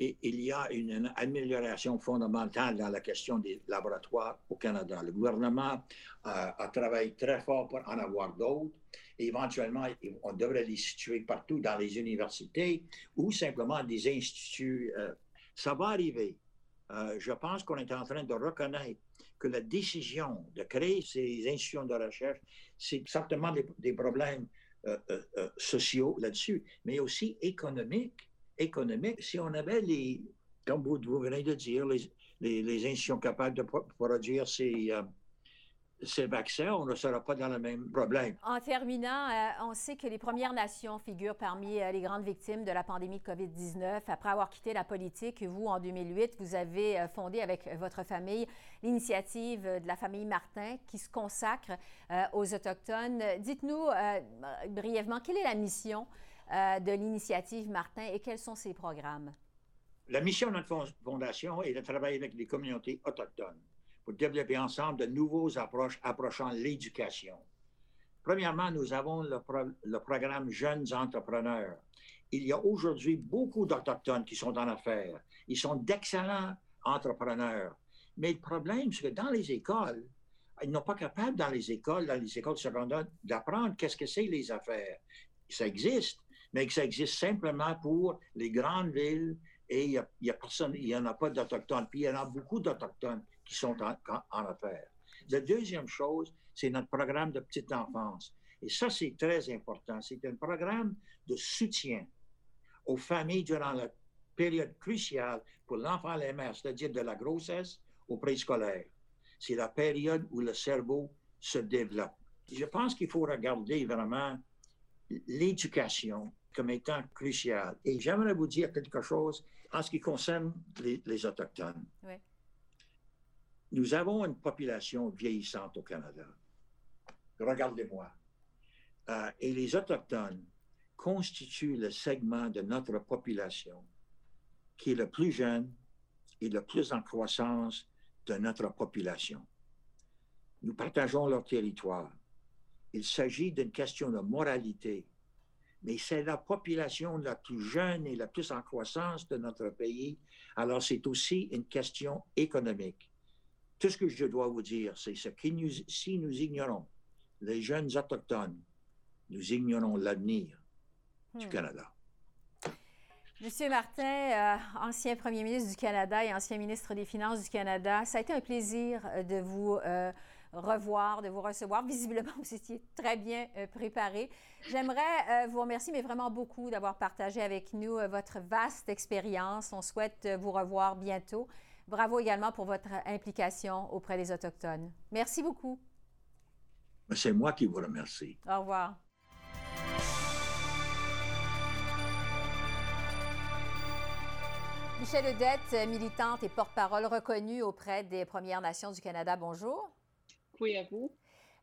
et 0.00 0.16
il 0.22 0.40
y 0.40 0.50
a 0.50 0.72
une 0.72 1.12
amélioration 1.16 1.98
fondamentale 1.98 2.76
dans 2.76 2.88
la 2.88 3.00
question 3.00 3.38
des 3.38 3.60
laboratoires 3.68 4.38
au 4.48 4.56
Canada. 4.56 5.02
Le 5.02 5.12
gouvernement 5.12 5.84
euh, 6.26 6.50
a 6.58 6.70
travaillé 6.72 7.12
très 7.14 7.42
fort 7.42 7.68
pour 7.68 7.80
en 7.86 7.98
avoir 7.98 8.34
d'autres. 8.34 8.74
Éventuellement, 9.18 9.86
on 10.22 10.32
devrait 10.32 10.64
les 10.64 10.76
situer 10.76 11.20
partout 11.20 11.60
dans 11.60 11.76
les 11.76 11.98
universités 11.98 12.82
ou 13.14 13.30
simplement 13.30 13.84
des 13.84 14.08
instituts. 14.08 14.90
Euh, 14.96 15.12
ça 15.54 15.74
va 15.74 15.88
arriver. 15.88 16.38
Euh, 16.90 17.16
je 17.18 17.32
pense 17.32 17.62
qu'on 17.62 17.76
est 17.76 17.92
en 17.92 18.04
train 18.04 18.24
de 18.24 18.34
reconnaître 18.34 19.00
que 19.38 19.48
la 19.48 19.60
décision 19.60 20.46
de 20.54 20.62
créer 20.62 21.02
ces 21.02 21.46
institutions 21.46 21.84
de 21.84 21.94
recherche, 21.94 22.38
c'est 22.78 23.02
certainement 23.06 23.52
des, 23.52 23.66
des 23.78 23.92
problèmes 23.92 24.46
sociaux 25.58 26.16
là-dessus, 26.20 26.64
mais 26.86 27.00
aussi 27.00 27.36
économiques 27.42 28.29
économique, 28.60 29.22
si 29.22 29.40
on 29.40 29.52
avait 29.54 29.80
les, 29.80 30.22
comme 30.66 30.82
vous, 30.82 31.18
venez 31.18 31.42
de 31.42 31.54
dire, 31.54 31.86
les, 31.86 32.10
les, 32.40 32.86
institutions 32.86 33.18
capables 33.18 33.56
de 33.56 33.62
produire 33.62 34.46
ces, 34.46 34.90
euh, 34.90 35.02
ces 36.02 36.26
vaccins, 36.26 36.72
on 36.74 36.84
ne 36.84 36.94
sera 36.94 37.24
pas 37.24 37.34
dans 37.34 37.48
le 37.48 37.58
même 37.58 37.90
problème. 37.90 38.36
En 38.42 38.60
terminant, 38.60 39.28
euh, 39.28 39.64
on 39.64 39.74
sait 39.74 39.96
que 39.96 40.06
les 40.06 40.18
Premières 40.18 40.52
Nations 40.52 40.98
figurent 40.98 41.34
parmi 41.34 41.80
euh, 41.80 41.90
les 41.92 42.02
grandes 42.02 42.24
victimes 42.24 42.64
de 42.64 42.70
la 42.70 42.84
pandémie 42.84 43.18
de 43.18 43.24
COVID-19. 43.24 44.02
Après 44.06 44.28
avoir 44.28 44.50
quitté 44.50 44.74
la 44.74 44.84
politique, 44.84 45.42
vous, 45.42 45.66
en 45.66 45.80
2008, 45.80 46.36
vous 46.38 46.54
avez 46.54 47.06
fondé 47.14 47.40
avec 47.40 47.68
votre 47.78 48.04
famille 48.04 48.46
l'initiative 48.82 49.62
de 49.62 49.86
la 49.86 49.96
famille 49.96 50.26
Martin 50.26 50.76
qui 50.86 50.98
se 50.98 51.08
consacre 51.08 51.72
aux 52.32 52.54
Autochtones. 52.54 53.22
Dites-nous 53.40 53.86
brièvement, 54.70 55.20
quelle 55.20 55.36
est 55.36 55.44
la 55.44 55.54
mission 55.54 56.06
euh, 56.52 56.80
de 56.80 56.92
l'initiative 56.92 57.68
Martin 57.68 58.06
et 58.12 58.20
quels 58.20 58.38
sont 58.38 58.54
ses 58.54 58.74
programmes? 58.74 59.34
La 60.08 60.20
mission 60.20 60.48
de 60.48 60.56
notre 60.56 60.88
fondation 61.04 61.62
est 61.62 61.72
de 61.72 61.80
travailler 61.80 62.16
avec 62.16 62.34
les 62.34 62.46
communautés 62.46 63.00
autochtones 63.04 63.60
pour 64.04 64.14
développer 64.14 64.58
ensemble 64.58 64.98
de 64.98 65.06
nouveaux 65.06 65.56
approches 65.58 66.00
approchant 66.02 66.50
l'éducation. 66.50 67.36
Premièrement, 68.22 68.70
nous 68.70 68.92
avons 68.92 69.22
le, 69.22 69.98
programme 70.00 70.50
Jeunes 70.50 70.92
entrepreneurs. 70.92 71.76
Il 72.32 72.44
y 72.44 72.52
a 72.52 72.58
aujourd'hui 72.58 73.16
beaucoup 73.16 73.66
d'Autochtones 73.66 74.24
qui 74.24 74.36
sont 74.36 74.56
en 74.58 74.68
affaires. 74.68 75.20
Ils 75.48 75.56
sont 75.56 75.76
d'excellents 75.76 76.54
entrepreneurs. 76.84 77.76
Mais 78.16 78.32
le 78.32 78.40
problème, 78.40 78.92
c'est 78.92 79.10
que 79.10 79.14
dans 79.14 79.30
les 79.30 79.50
écoles, 79.52 80.04
ils 80.62 80.70
n'ont 80.70 80.82
pas 80.82 80.94
capable 80.94 81.36
dans 81.36 81.48
les 81.48 81.70
écoles, 81.72 82.06
dans 82.06 82.20
les 82.20 82.38
écoles 82.38 82.58
secondaires, 82.58 83.06
d'apprendre 83.24 83.74
qu'est-ce 83.76 83.96
que 83.96 84.06
c'est 84.06 84.26
les 84.26 84.50
affaires. 84.50 84.98
Ça 85.48 85.66
existe, 85.66 86.20
mais 86.52 86.66
que 86.66 86.72
ça 86.72 86.84
existe 86.84 87.18
simplement 87.18 87.76
pour 87.80 88.18
les 88.34 88.50
grandes 88.50 88.92
villes 88.92 89.36
et 89.68 89.84
il 89.84 90.04
n'y 90.20 90.30
a, 90.30 90.34
personne, 90.34 90.74
il 90.74 90.86
n'y 90.86 90.96
en 90.96 91.06
a 91.06 91.14
pas 91.14 91.30
d'Autochtones. 91.30 91.86
Puis 91.90 92.00
il 92.00 92.02
y 92.04 92.08
en 92.08 92.16
a 92.16 92.24
beaucoup 92.24 92.58
d'Autochtones 92.58 93.24
qui 93.44 93.54
sont 93.54 93.76
en, 93.80 93.96
en, 94.30 94.44
affaires. 94.46 94.88
La 95.28 95.40
deuxième 95.40 95.86
chose, 95.86 96.34
c'est 96.54 96.70
notre 96.70 96.88
programme 96.88 97.30
de 97.30 97.40
petite 97.40 97.72
enfance. 97.72 98.34
Et 98.62 98.68
ça, 98.68 98.90
c'est 98.90 99.14
très 99.16 99.48
important. 99.50 100.00
C'est 100.02 100.24
un 100.24 100.34
programme 100.34 100.96
de 101.26 101.36
soutien 101.36 102.04
aux 102.84 102.96
familles 102.96 103.44
durant 103.44 103.72
la 103.72 103.88
période 104.34 104.76
cruciale 104.78 105.42
pour 105.66 105.76
l'enfant 105.76 106.16
et 106.16 106.26
la 106.26 106.32
mère, 106.32 106.54
c'est-à-dire 106.54 106.90
de 106.90 107.00
la 107.00 107.14
grossesse 107.14 107.80
au 108.08 108.16
préscolaire. 108.16 108.86
C'est 109.38 109.54
la 109.54 109.68
période 109.68 110.26
où 110.32 110.40
le 110.40 110.52
cerveau 110.52 111.14
se 111.38 111.58
développe. 111.58 112.12
Je 112.50 112.64
pense 112.64 112.96
qu'il 112.96 113.08
faut 113.08 113.20
regarder 113.20 113.86
vraiment 113.86 114.36
l'éducation 115.28 116.32
comme 116.54 116.70
étant 116.70 117.02
crucial. 117.14 117.76
Et 117.84 117.98
j'aimerais 118.00 118.34
vous 118.34 118.46
dire 118.46 118.72
quelque 118.72 119.00
chose 119.00 119.44
en 119.72 119.82
ce 119.82 119.90
qui 119.90 120.00
concerne 120.00 120.52
les, 120.82 121.26
Autochtones. 121.26 121.84
Nous 123.72 123.94
avons 123.94 124.24
une 124.24 124.36
population 124.36 125.10
vieillissante 125.10 125.76
au 125.76 125.82
Canada. 125.82 126.26
Regardez-moi. 127.38 128.10
Euh, 129.08 129.30
et 129.38 129.52
les 129.52 129.76
Autochtones 129.76 130.44
constituent 130.96 131.76
le 131.76 131.90
segment 131.90 132.50
de 132.50 132.60
notre 132.62 132.98
population 132.98 133.84
qui 134.76 134.92
est 134.92 134.96
le 134.96 135.08
plus 135.08 135.30
jeune 135.30 135.72
et 136.40 136.48
le 136.48 136.62
plus 136.62 136.92
en 136.92 137.02
croissance 137.02 137.86
de 138.26 138.34
notre 138.34 138.68
population. 138.72 139.46
Nous 140.62 140.74
partageons 140.74 141.26
leur 141.26 141.44
territoire. 141.44 142.10
Il 142.92 143.04
s'agit 143.04 143.52
d'une 143.52 143.70
question 143.70 144.10
de 144.10 144.18
moralité, 144.18 145.06
mais 145.82 145.96
c'est 145.98 146.22
la 146.22 146.36
population 146.36 147.16
la 147.18 147.36
plus 147.36 147.60
jeune 147.60 148.06
et 148.06 148.14
la 148.14 148.26
plus 148.26 148.50
en 148.52 148.62
croissance 148.62 149.28
de 149.28 149.36
notre 149.36 149.70
pays. 149.70 150.18
Alors, 150.56 150.82
c'est 150.82 151.06
aussi 151.06 151.48
une 151.52 151.64
question 151.64 152.22
économique. 152.36 153.10
Tout 153.78 153.88
ce 153.88 153.96
que 153.96 154.08
je 154.08 154.26
dois 154.26 154.48
vous 154.48 154.62
dire, 154.62 154.96
c'est 154.96 155.14
ce 155.14 155.30
que 155.30 155.48
nous, 155.48 155.70
si 155.88 156.18
nous 156.18 156.32
ignorons 156.32 156.86
les 157.40 157.62
jeunes 157.62 157.96
autochtones, 157.96 158.60
nous 159.30 159.52
ignorons 159.52 159.96
l'avenir 159.96 160.60
du 161.34 161.46
hmm. 161.46 161.50
Canada. 161.50 161.90
Monsieur 163.40 163.70
Martin, 163.70 164.02
euh, 164.04 164.56
ancien 164.82 165.16
premier 165.16 165.42
ministre 165.42 165.70
du 165.70 165.76
Canada 165.76 166.22
et 166.22 166.34
ancien 166.34 166.58
ministre 166.58 166.92
des 166.94 167.06
Finances 167.06 167.44
du 167.44 167.48
Canada, 167.48 168.04
ça 168.04 168.18
a 168.18 168.20
été 168.20 168.34
un 168.34 168.40
plaisir 168.40 169.00
euh, 169.06 169.22
de 169.22 169.40
vous 169.40 169.78
revoir, 170.52 171.22
de 171.22 171.28
vous 171.28 171.40
recevoir. 171.40 171.84
Visiblement, 171.84 172.32
vous 172.36 172.54
étiez 172.54 172.82
très 172.96 173.16
bien 173.16 173.46
préparé. 173.72 174.30
J'aimerais 174.62 175.46
vous 175.48 175.60
remercier, 175.60 175.92
mais 175.92 176.02
vraiment 176.02 176.30
beaucoup, 176.30 176.70
d'avoir 176.70 176.96
partagé 176.96 177.40
avec 177.40 177.72
nous 177.72 177.96
votre 178.08 178.40
vaste 178.40 178.88
expérience. 178.88 179.72
On 179.72 179.82
souhaite 179.82 180.28
vous 180.40 180.50
revoir 180.52 180.96
bientôt. 180.96 181.46
Bravo 181.88 182.18
également 182.20 182.52
pour 182.52 182.66
votre 182.66 182.88
implication 183.06 183.92
auprès 183.92 184.16
des 184.16 184.30
Autochtones. 184.30 184.92
Merci 185.10 185.42
beaucoup. 185.42 185.80
C'est 187.12 187.32
moi 187.32 187.52
qui 187.52 187.66
vous 187.66 187.76
remercie. 187.78 188.38
Au 188.48 188.60
revoir. 188.60 188.94
Michelle 195.00 195.34
Odette, 195.34 195.88
militante 195.88 196.42
et 196.42 196.48
porte-parole 196.48 197.06
reconnue 197.06 197.62
auprès 197.62 198.04
des 198.04 198.24
Premières 198.24 198.60
Nations 198.60 198.92
du 198.92 199.00
Canada. 199.00 199.34
Bonjour. 199.34 199.90
Oui, 200.60 200.76
à 200.76 200.84
vous. 200.84 201.10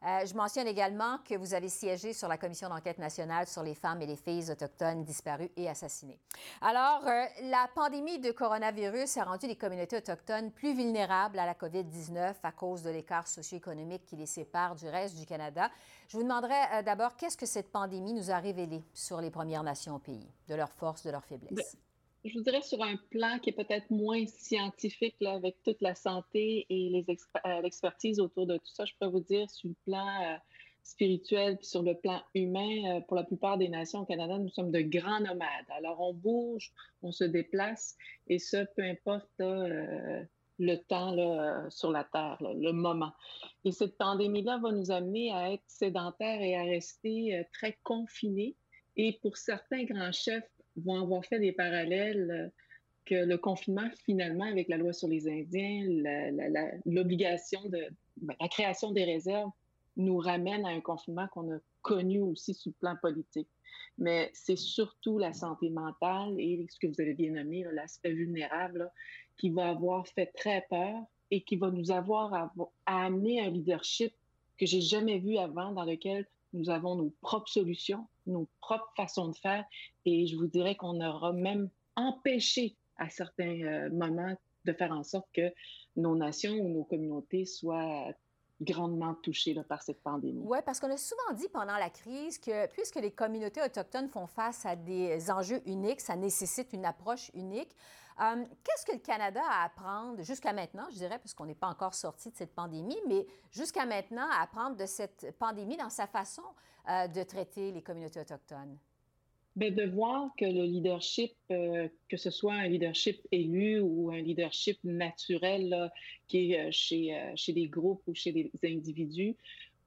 Euh, 0.05 0.25
je 0.25 0.35
mentionne 0.35 0.67
également 0.67 1.17
que 1.27 1.35
vous 1.35 1.55
avez 1.55 1.69
siégé 1.69 2.13
sur 2.13 2.27
la 2.27 2.37
commission 2.37 2.69
d'enquête 2.69 2.99
nationale 2.99 3.47
sur 3.47 3.63
les 3.63 3.73
femmes 3.73 4.01
et 4.01 4.05
les 4.05 4.15
filles 4.15 4.51
autochtones 4.51 5.03
disparues 5.03 5.49
et 5.55 5.67
assassinées. 5.67 6.19
Alors, 6.61 7.01
euh, 7.07 7.25
la 7.49 7.67
pandémie 7.73 8.19
de 8.19 8.31
coronavirus 8.31 9.17
a 9.17 9.23
rendu 9.23 9.47
les 9.47 9.55
communautés 9.55 9.97
autochtones 9.97 10.51
plus 10.51 10.75
vulnérables 10.75 11.39
à 11.39 11.47
la 11.47 11.55
COVID-19 11.55 12.35
à 12.43 12.51
cause 12.51 12.83
de 12.83 12.91
l'écart 12.91 13.27
socio-économique 13.27 14.05
qui 14.05 14.15
les 14.15 14.27
sépare 14.27 14.75
du 14.75 14.87
reste 14.87 15.17
du 15.17 15.25
Canada. 15.25 15.71
Je 16.09 16.17
vous 16.17 16.23
demanderai 16.23 16.53
euh, 16.73 16.81
d'abord 16.83 17.15
qu'est-ce 17.15 17.37
que 17.37 17.47
cette 17.47 17.71
pandémie 17.71 18.13
nous 18.13 18.29
a 18.29 18.37
révélé 18.37 18.83
sur 18.93 19.19
les 19.19 19.31
Premières 19.31 19.63
Nations 19.63 19.95
au 19.95 19.99
pays, 19.99 20.29
de 20.47 20.53
leurs 20.53 20.71
forces, 20.71 21.03
de 21.03 21.09
leurs 21.09 21.25
faiblesses? 21.25 21.75
Je 22.27 22.33
vous 22.33 22.43
dirais 22.43 22.61
sur 22.61 22.83
un 22.83 22.97
plan 23.09 23.39
qui 23.39 23.51
est 23.51 23.53
peut-être 23.53 23.89
moins 23.89 24.25
scientifique, 24.25 25.15
avec 25.21 25.63
toute 25.63 25.81
la 25.81 25.95
santé 25.95 26.65
et 26.69 27.05
euh, 27.07 27.61
l'expertise 27.61 28.19
autour 28.19 28.45
de 28.45 28.57
tout 28.57 28.67
ça, 28.67 28.83
je 28.83 28.93
peux 28.99 29.05
vous 29.05 29.21
dire 29.21 29.49
sur 29.49 29.69
le 29.69 29.75
plan 29.85 30.05
euh, 30.05 30.35
spirituel 30.83 31.57
puis 31.57 31.67
sur 31.67 31.83
le 31.83 31.95
plan 31.95 32.21
humain, 32.35 32.97
euh, 32.97 33.01
pour 33.01 33.15
la 33.15 33.23
plupart 33.23 33.57
des 33.57 33.69
nations 33.69 34.01
au 34.01 34.05
Canada, 34.05 34.37
nous 34.37 34.49
sommes 34.49 34.71
de 34.71 34.81
grands 34.81 35.21
nomades. 35.21 35.69
Alors, 35.69 36.01
on 36.01 36.13
bouge, 36.13 36.73
on 37.01 37.13
se 37.13 37.23
déplace, 37.23 37.95
et 38.27 38.39
ça, 38.39 38.65
peu 38.65 38.83
importe 38.83 39.29
le 39.39 40.75
temps 40.75 41.15
sur 41.69 41.91
la 41.91 42.03
Terre, 42.03 42.37
le 42.41 42.71
moment. 42.71 43.13
Et 43.63 43.71
cette 43.71 43.97
pandémie-là 43.97 44.57
va 44.57 44.71
nous 44.73 44.91
amener 44.91 45.31
à 45.31 45.53
être 45.53 45.63
sédentaires 45.67 46.41
et 46.41 46.57
à 46.57 46.63
rester 46.63 47.45
très 47.53 47.77
confinés. 47.83 48.55
Et 48.97 49.13
pour 49.21 49.37
certains 49.37 49.83
grands 49.83 50.11
chefs 50.11 50.49
vont 50.77 51.01
avoir 51.01 51.25
fait 51.25 51.39
des 51.39 51.51
parallèles 51.51 52.31
euh, 52.31 52.49
que 53.05 53.15
le 53.15 53.37
confinement, 53.37 53.89
finalement, 54.05 54.45
avec 54.45 54.67
la 54.67 54.77
loi 54.77 54.93
sur 54.93 55.07
les 55.07 55.29
Indiens, 55.29 55.85
l'obligation 56.85 57.61
de 57.69 57.87
ben, 58.17 58.35
la 58.39 58.47
création 58.49 58.91
des 58.91 59.05
réserves, 59.05 59.49
nous 59.95 60.17
ramène 60.17 60.65
à 60.65 60.69
un 60.69 60.81
confinement 60.81 61.27
qu'on 61.29 61.55
a 61.55 61.59
connu 61.81 62.19
aussi 62.21 62.53
sur 62.53 62.71
le 62.71 62.75
plan 62.79 62.95
politique. 63.01 63.47
Mais 63.97 64.29
c'est 64.33 64.57
surtout 64.57 65.17
la 65.17 65.33
santé 65.33 65.69
mentale 65.69 66.35
et 66.37 66.65
ce 66.69 66.77
que 66.79 66.87
vous 66.87 67.01
avez 67.01 67.13
bien 67.13 67.31
nommé, 67.31 67.65
l'aspect 67.71 68.11
vulnérable, 68.11 68.91
qui 69.37 69.49
va 69.49 69.69
avoir 69.69 70.07
fait 70.07 70.27
très 70.27 70.65
peur 70.69 71.01
et 71.31 71.41
qui 71.41 71.55
va 71.55 71.71
nous 71.71 71.91
avoir 71.91 72.33
à, 72.33 72.53
à 72.85 73.05
amener 73.05 73.41
un 73.41 73.49
leadership 73.49 74.13
que 74.57 74.65
j'ai 74.65 74.81
jamais 74.81 75.19
vu 75.19 75.37
avant, 75.37 75.71
dans 75.71 75.83
lequel 75.85 76.27
nous 76.53 76.69
avons 76.69 76.95
nos 76.95 77.13
propres 77.21 77.49
solutions, 77.49 78.05
nos 78.27 78.47
propres 78.61 78.91
façons 78.95 79.29
de 79.29 79.35
faire. 79.37 79.65
Et 80.05 80.27
je 80.27 80.35
vous 80.35 80.47
dirais 80.47 80.75
qu'on 80.75 81.01
aura 81.01 81.33
même 81.33 81.69
empêché 81.95 82.75
à 82.97 83.09
certains 83.09 83.61
euh, 83.61 83.89
moments 83.91 84.35
de 84.65 84.73
faire 84.73 84.91
en 84.91 85.03
sorte 85.03 85.27
que 85.33 85.51
nos 85.95 86.15
nations 86.15 86.53
ou 86.53 86.69
nos 86.69 86.83
communautés 86.83 87.45
soient 87.45 88.11
grandement 88.61 89.15
touchées 89.15 89.55
par 89.69 89.83
cette 89.83 90.01
pandémie. 90.01 90.41
Oui, 90.43 90.57
parce 90.65 90.79
qu'on 90.79 90.91
a 90.91 90.97
souvent 90.97 91.33
dit 91.35 91.47
pendant 91.53 91.77
la 91.77 91.89
crise 91.89 92.39
que 92.39 92.67
puisque 92.67 92.95
les 92.95 93.11
communautés 93.11 93.61
autochtones 93.61 94.09
font 94.09 94.27
face 94.27 94.65
à 94.65 94.75
des 94.75 95.29
enjeux 95.29 95.61
uniques, 95.65 96.01
ça 96.01 96.15
nécessite 96.15 96.73
une 96.73 96.85
approche 96.85 97.29
unique. 97.35 97.75
Euh, 98.19 98.43
qu'est-ce 98.63 98.85
que 98.85 98.93
le 98.93 98.99
Canada 98.99 99.41
a 99.47 99.61
à 99.61 99.65
apprendre 99.65 100.23
jusqu'à 100.23 100.51
maintenant, 100.51 100.87
je 100.91 100.95
dirais, 100.95 101.19
puisqu'on 101.19 101.45
n'est 101.45 101.55
pas 101.55 101.67
encore 101.67 101.93
sorti 101.93 102.31
de 102.31 102.35
cette 102.35 102.55
pandémie, 102.55 102.97
mais 103.07 103.25
jusqu'à 103.51 103.85
maintenant 103.85 104.27
à 104.31 104.41
apprendre 104.41 104.75
de 104.75 104.85
cette 104.85 105.35
pandémie 105.37 105.77
dans 105.77 105.89
sa 105.89 106.07
façon 106.07 106.41
euh, 106.89 107.07
de 107.07 107.21
traiter 107.23 107.71
les 107.71 107.81
communautés 107.81 108.19
autochtones? 108.19 108.77
Bien, 109.55 109.71
de 109.71 109.85
voir 109.85 110.29
que 110.37 110.45
le 110.45 110.63
leadership, 110.63 111.33
euh, 111.51 111.87
que 112.09 112.17
ce 112.17 112.29
soit 112.29 112.53
un 112.53 112.67
leadership 112.67 113.19
élu 113.31 113.79
ou 113.79 114.11
un 114.11 114.21
leadership 114.21 114.79
naturel 114.83 115.91
qui 116.27 116.53
est 116.53 116.71
chez, 116.71 117.33
chez 117.35 117.53
des 117.53 117.67
groupes 117.67 118.03
ou 118.07 118.13
chez 118.13 118.31
des 118.31 118.51
individus, 118.63 119.35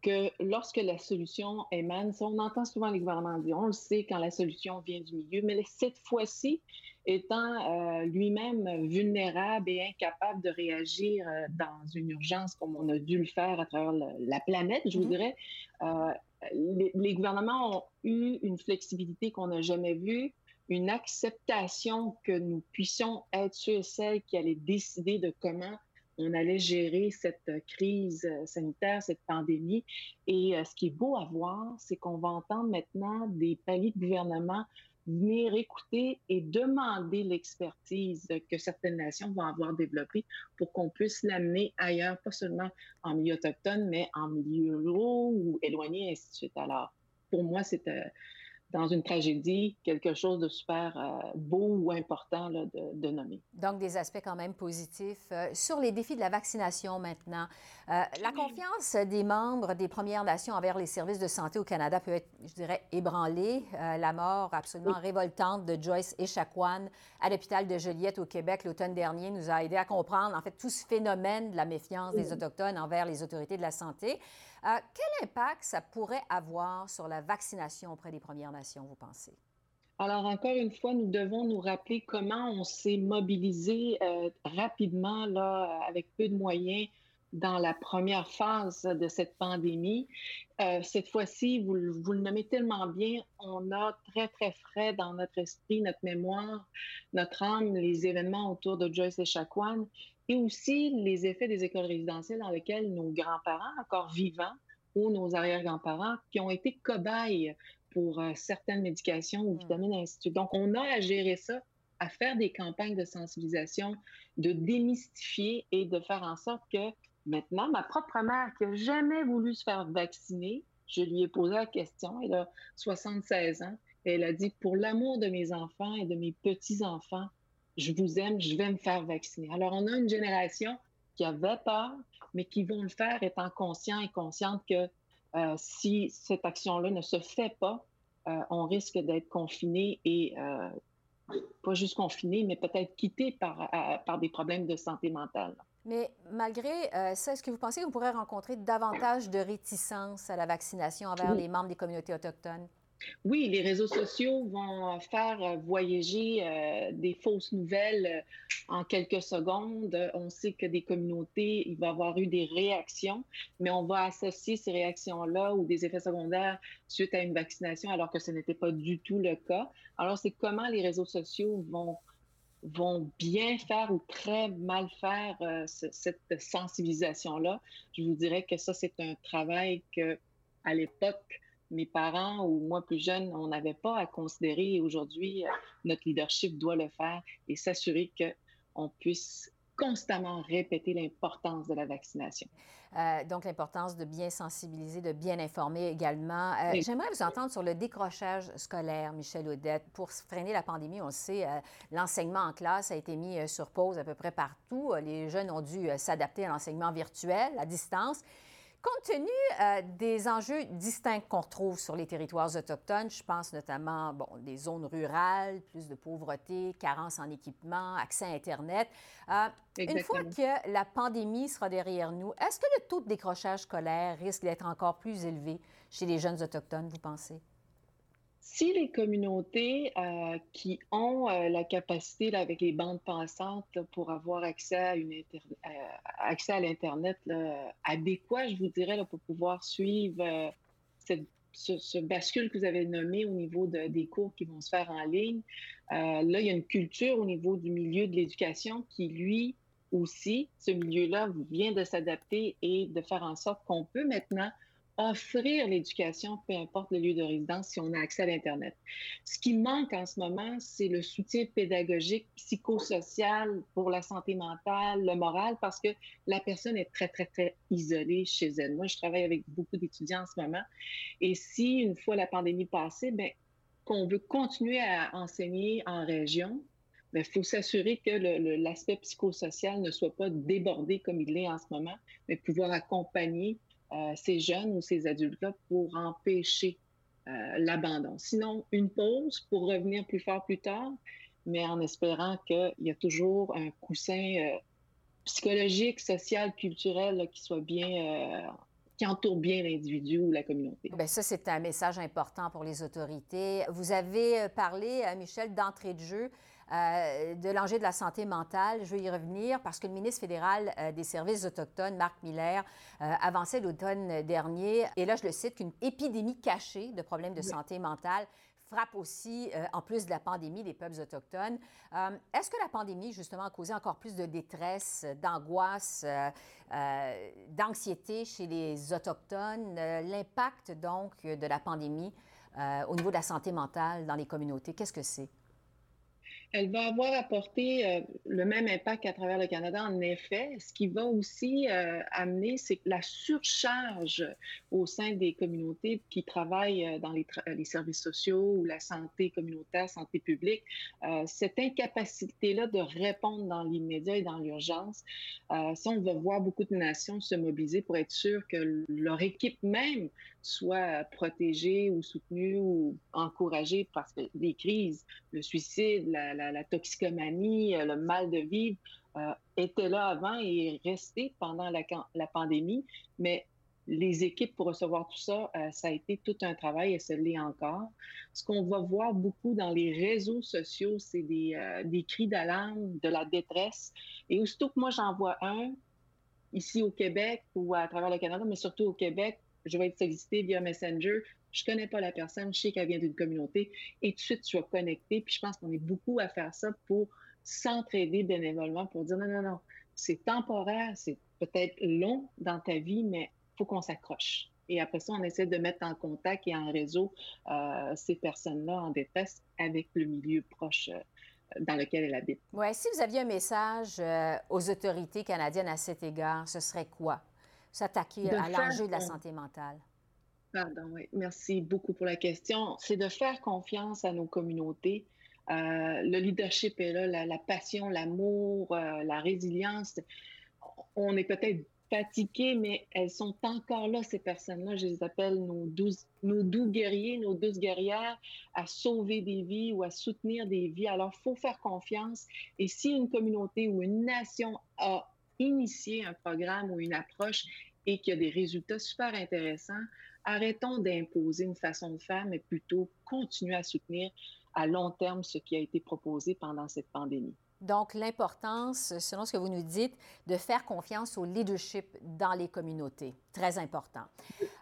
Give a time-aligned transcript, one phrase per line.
[0.03, 4.19] que lorsque la solution émane, on entend souvent les gouvernements dire, on le sait quand
[4.19, 6.61] la solution vient du milieu, mais cette fois-ci,
[7.07, 12.99] étant euh, lui-même vulnérable et incapable de réagir euh, dans une urgence comme on a
[12.99, 15.09] dû le faire à travers la planète, je vous mm-hmm.
[15.09, 15.37] dirais,
[15.83, 16.13] euh,
[16.53, 20.33] les, les, gouvernements ont eu une flexibilité qu'on n'a jamais vue,
[20.69, 25.79] une acceptation que nous puissions être ceux et celles qui allaient décider de comment
[26.19, 29.85] on allait gérer cette crise sanitaire, cette pandémie.
[30.27, 34.01] Et ce qui est beau à voir, c'est qu'on va entendre maintenant des paliers de
[34.01, 34.67] gouvernement
[35.11, 40.25] venir écouter et demander l'expertise que certaines nations vont avoir développée
[40.57, 42.71] pour qu'on puisse l'amener ailleurs, pas seulement
[43.03, 46.57] en milieu autochtone, mais en milieu rural ou éloigné, ainsi de suite.
[46.57, 46.93] Alors,
[47.31, 47.87] pour moi, c'est
[48.73, 53.41] dans une tragédie quelque chose de super euh, beau ou important de, de, nommer.
[53.55, 55.27] Donc, des aspects quand même positifs.
[55.33, 57.47] Euh, sur les défis de la vaccination maintenant,
[57.89, 62.01] euh, la confiance des membres des Premières Nations envers les services de santé au Canada
[62.01, 63.65] peut être, je dirais, ébranlée.
[63.73, 66.89] la mort absolument révoltante de Joyce Echaquan
[67.21, 70.53] à l'hôpital de Joliette au Québec l'automne dernier nous a aidé à comprendre, en fait,
[70.53, 74.21] tout ce phénomène de la méfiance des Autochtones envers les autorités de la santé.
[74.65, 79.37] Euh, quel impact ça pourrait avoir sur la vaccination auprès des Premières Nations, vous pensez?
[79.99, 85.81] Alors, encore une fois, nous devons nous rappeler comment on s'est mobilisé euh, rapidement, là,
[85.89, 86.89] avec peu de moyens,
[87.33, 90.09] dans la première phase de cette pandémie.
[90.61, 95.39] Euh, cette fois-ci, vous, le nommez tellement bien, on a très, très frais dans notre
[95.39, 96.67] esprit, notre mémoire,
[97.13, 99.87] notre âme, les événements autour de Joyce et Echaquan
[100.31, 104.55] et aussi les effets des écoles résidentielles dans lesquelles nos grands-parents, encore vivants,
[104.95, 107.57] ou nos arrière-grands-parents, qui ont été cobayes
[107.91, 109.59] pour euh, certaines médications ou hmm.
[109.59, 111.61] vitamines, ainsi Donc, on a à gérer ça,
[111.99, 113.97] à faire des campagnes de sensibilisation,
[114.37, 116.93] de démystifier et de faire en sorte que
[117.27, 121.55] maintenant, ma propre mère, qui n'a jamais voulu se faire vacciner, je lui ai posé
[121.55, 125.97] la question, elle a 76 ans, et elle a dit, pour l'amour de mes enfants
[125.97, 127.27] et de mes petits-enfants,
[127.81, 129.49] je vous aime, je vais me faire vacciner.
[129.53, 130.77] Alors, on a une génération
[131.17, 131.91] qui avait peur,
[132.35, 134.89] mais qui vont le faire étant conscient et consciente que
[135.37, 137.85] euh, si cette action-là ne se fait pas,
[138.29, 140.69] euh, on risque d'être confiné et euh,
[141.63, 143.71] pas juste confinés, mais peut-être quittés par,
[144.05, 145.55] par des problèmes de santé mentale.
[145.85, 150.37] Mais malgré euh, ça, est-ce que vous pensez qu'on pourrait rencontrer davantage de réticence à
[150.37, 152.69] la vaccination envers les membres des communautés autochtones?
[153.25, 158.25] Oui, les réseaux sociaux vont faire euh, voyager euh, des fausses nouvelles
[158.69, 160.11] en quelques secondes.
[160.15, 163.25] On sait que des communautés, il va y avoir eu des réactions,
[163.59, 166.59] mais on va associer ces réactions-là ou des effets secondaires
[166.89, 169.71] suite à une vaccination alors que ce n'était pas du tout le cas.
[169.99, 171.97] Alors, c'est comment les réseaux sociaux vont
[172.63, 177.61] vont bien faire ou très mal faire euh, cette sensibilisation-là.
[177.97, 180.19] Je vous dirais que ça, c'est un travail que,
[180.65, 184.75] à l'époque, mes parents ou moi plus jeune, on n'avait pas à considérer.
[184.75, 185.51] Et aujourd'hui, euh,
[185.85, 192.49] notre leadership doit le faire et s'assurer qu'on puisse constamment répéter l'importance de la vaccination.
[192.97, 196.53] Euh, donc, l'importance de bien sensibiliser, de bien informer également.
[196.53, 199.85] Euh, j'aimerais vous entendre sur le décrochage scolaire, Michel Audette.
[199.93, 201.61] Pour freiner la pandémie, on le sait, euh,
[201.93, 204.93] l'enseignement en classe a été mis sur pause à peu près partout.
[205.03, 208.23] Les jeunes ont dû s'adapter à l'enseignement virtuel, à distance.
[208.83, 209.29] Compte tenu
[209.61, 214.57] euh, des enjeux distincts qu'on retrouve sur les territoires autochtones, je pense notamment bon, des
[214.57, 218.89] zones rurales, plus de pauvreté, carence en équipement, accès à Internet.
[219.29, 223.61] Euh, une fois que la pandémie sera derrière nous, est-ce que le taux de décrochage
[223.61, 227.39] scolaire risque d'être encore plus élevé chez les jeunes autochtones, vous pensez?
[228.41, 234.43] Si les communautés euh, qui ont euh, la capacité avec les bandes passantes pour avoir
[234.43, 237.19] accès à, euh, l'Internet
[237.85, 240.53] adéquat, je vous dirais, là, pour pouvoir suivre
[240.99, 244.71] cette, ce, bascule que vous avez nommé au niveau de, des cours qui vont se
[244.71, 245.43] faire en ligne,
[245.91, 249.55] là, il y a une culture au niveau du milieu de l'éducation qui, lui,
[249.93, 254.51] aussi, ce milieu-là vient de s'adapter et de faire en sorte qu'on peut maintenant
[255.09, 258.77] offrir l'éducation, peu importe le lieu de résidence, si on a accès à l'Internet.
[259.25, 265.05] Ce qui manque en ce moment, c'est le soutien pédagogique, psychosocial pour la santé mentale,
[265.05, 265.89] le moral, parce que
[266.27, 268.75] la personne est très, très, très isolée chez elle.
[268.75, 270.63] Moi, je travaille avec beaucoup d'étudiants en ce moment.
[271.21, 273.31] Et si, une fois la pandémie passée, ben,
[273.85, 276.63] qu'on veut continuer à enseigner en région,
[277.15, 278.11] il faut s'assurer que
[278.63, 281.97] l'aspect psychosocial ne soit pas débordé comme il l'est en ce moment,
[282.29, 283.59] mais pouvoir accompagner
[283.93, 286.79] euh, ces jeunes ou ces adultes-là pour empêcher
[287.29, 288.17] euh, l'abandon.
[288.19, 290.93] Sinon, une pause pour revenir plus fort plus tard,
[291.47, 294.59] mais en espérant qu'il y a toujours un coussin euh,
[295.25, 298.55] psychologique, social, culturel qui soit bien
[298.97, 300.91] qui entoure bien l'individu ou la communauté.
[300.95, 303.65] Bien, ça, c'est un message important pour les autorités.
[303.71, 306.31] Vous avez parlé, Michel, d'entrée de jeu.
[306.73, 308.85] Euh, de l'enjeu de la santé mentale.
[308.85, 312.65] Je vais y revenir parce que le ministre fédéral euh, des services autochtones, Marc Miller,
[313.01, 317.43] euh, avançait l'automne dernier, et là je le cite, qu'une épidémie cachée de problèmes de
[317.43, 318.27] santé mentale
[318.71, 321.59] frappe aussi, en plus de la pandémie, des peuples autochtones.
[322.33, 326.07] Est-ce que la pandémie, justement, a causé encore plus de détresse, d'angoisse,
[327.49, 329.75] d'anxiété chez les Autochtones?
[329.75, 332.15] L'impact, donc, de la pandémie
[332.87, 335.29] au niveau de la santé mentale dans les communautés, qu'est-ce que c'est?
[336.53, 340.57] Elle va avoir apporté euh, le même impact à travers le Canada, en effet.
[340.59, 344.27] Ce qui va aussi euh, amener, c'est la surcharge
[344.73, 349.89] au sein des communautés qui travaillent euh, dans les, services sociaux ou la santé communautaire,
[349.89, 350.65] santé publique.
[351.27, 355.05] cette incapacité-là de répondre dans l'immédiat et dans l'urgence,
[355.51, 359.59] ça, on va voir beaucoup de nations se mobiliser pour être sûr que leur équipe
[359.63, 360.09] même
[360.43, 367.85] soit protégée ou soutenue ou encouragée parce que les crises, le suicide, la toxicomanie, euh,
[367.85, 368.79] le mal de vivre
[369.17, 371.81] euh, était là avant et est resté pendant la,
[372.15, 372.85] la, pandémie.
[373.19, 373.47] Mais
[373.87, 377.17] les équipes pour recevoir tout ça, euh, ça a été tout un travail et ça
[377.17, 377.91] l'est encore.
[378.33, 383.09] Ce qu'on va voir beaucoup dans les réseaux sociaux, c'est des, des cris d'alarme, de
[383.09, 383.93] la détresse.
[384.29, 385.73] Et aussitôt que moi j'en vois un,
[386.53, 389.99] ici au Québec ou à travers le Canada, mais surtout au Québec, je vais être
[389.99, 394.13] sollicité via Messenger je connais pas la personne, je sais qu'elle vient d'une communauté, et
[394.13, 395.21] tout de suite, tu vas connecter.
[395.21, 397.09] Puis je pense qu'on est beaucoup à faire ça pour
[397.45, 399.59] s'entraider bénévolement, pour dire non, non, non,
[399.95, 404.49] c'est temporaire, c'est peut-être long dans ta vie, mais faut qu'on s'accroche.
[404.69, 407.13] Et après ça, on essaie de mettre en contact et en réseau
[407.51, 410.91] euh, ces personnes-là en détresse avec le milieu proche.
[410.91, 410.99] Euh,
[411.59, 412.41] dans lequel elle habite.
[412.53, 416.87] Oui, si vous aviez un message euh, aux autorités canadiennes à cet égard, ce serait
[416.87, 417.21] quoi?
[417.73, 419.79] S'attaquer à l'enjeu de la santé mentale.
[420.53, 421.09] Pardon, oui.
[421.13, 422.77] Merci beaucoup pour la question.
[422.81, 425.07] C'est de faire confiance à nos communautés.
[425.51, 429.99] Euh, le leadership est là, la, passion, l'amour, euh, la résilience.
[430.97, 434.77] On est peut-être fatiguées, mais elles sont encore là, ces personnes-là.
[434.77, 438.19] Je les appelle nos, douze, nos doux guerriers, nos douces guerrières,
[438.55, 440.87] à sauver des vies ou à soutenir des vies.
[440.87, 442.27] Alors, il faut faire confiance.
[442.59, 445.10] Et si une communauté ou une nation a
[445.41, 447.45] initié un programme ou une approche
[447.87, 449.83] et qu'il y a des résultats super intéressants,
[450.25, 454.11] arrêtons d'imposer une façon de faire, mais plutôt continuer à soutenir
[454.55, 457.35] à long terme ce qui a été proposé pendant cette pandémie.
[457.61, 459.95] Donc, l'importance, selon ce que vous nous dites,
[460.27, 463.15] de faire confiance au leadership dans les communautés.
[463.35, 464.05] Très important.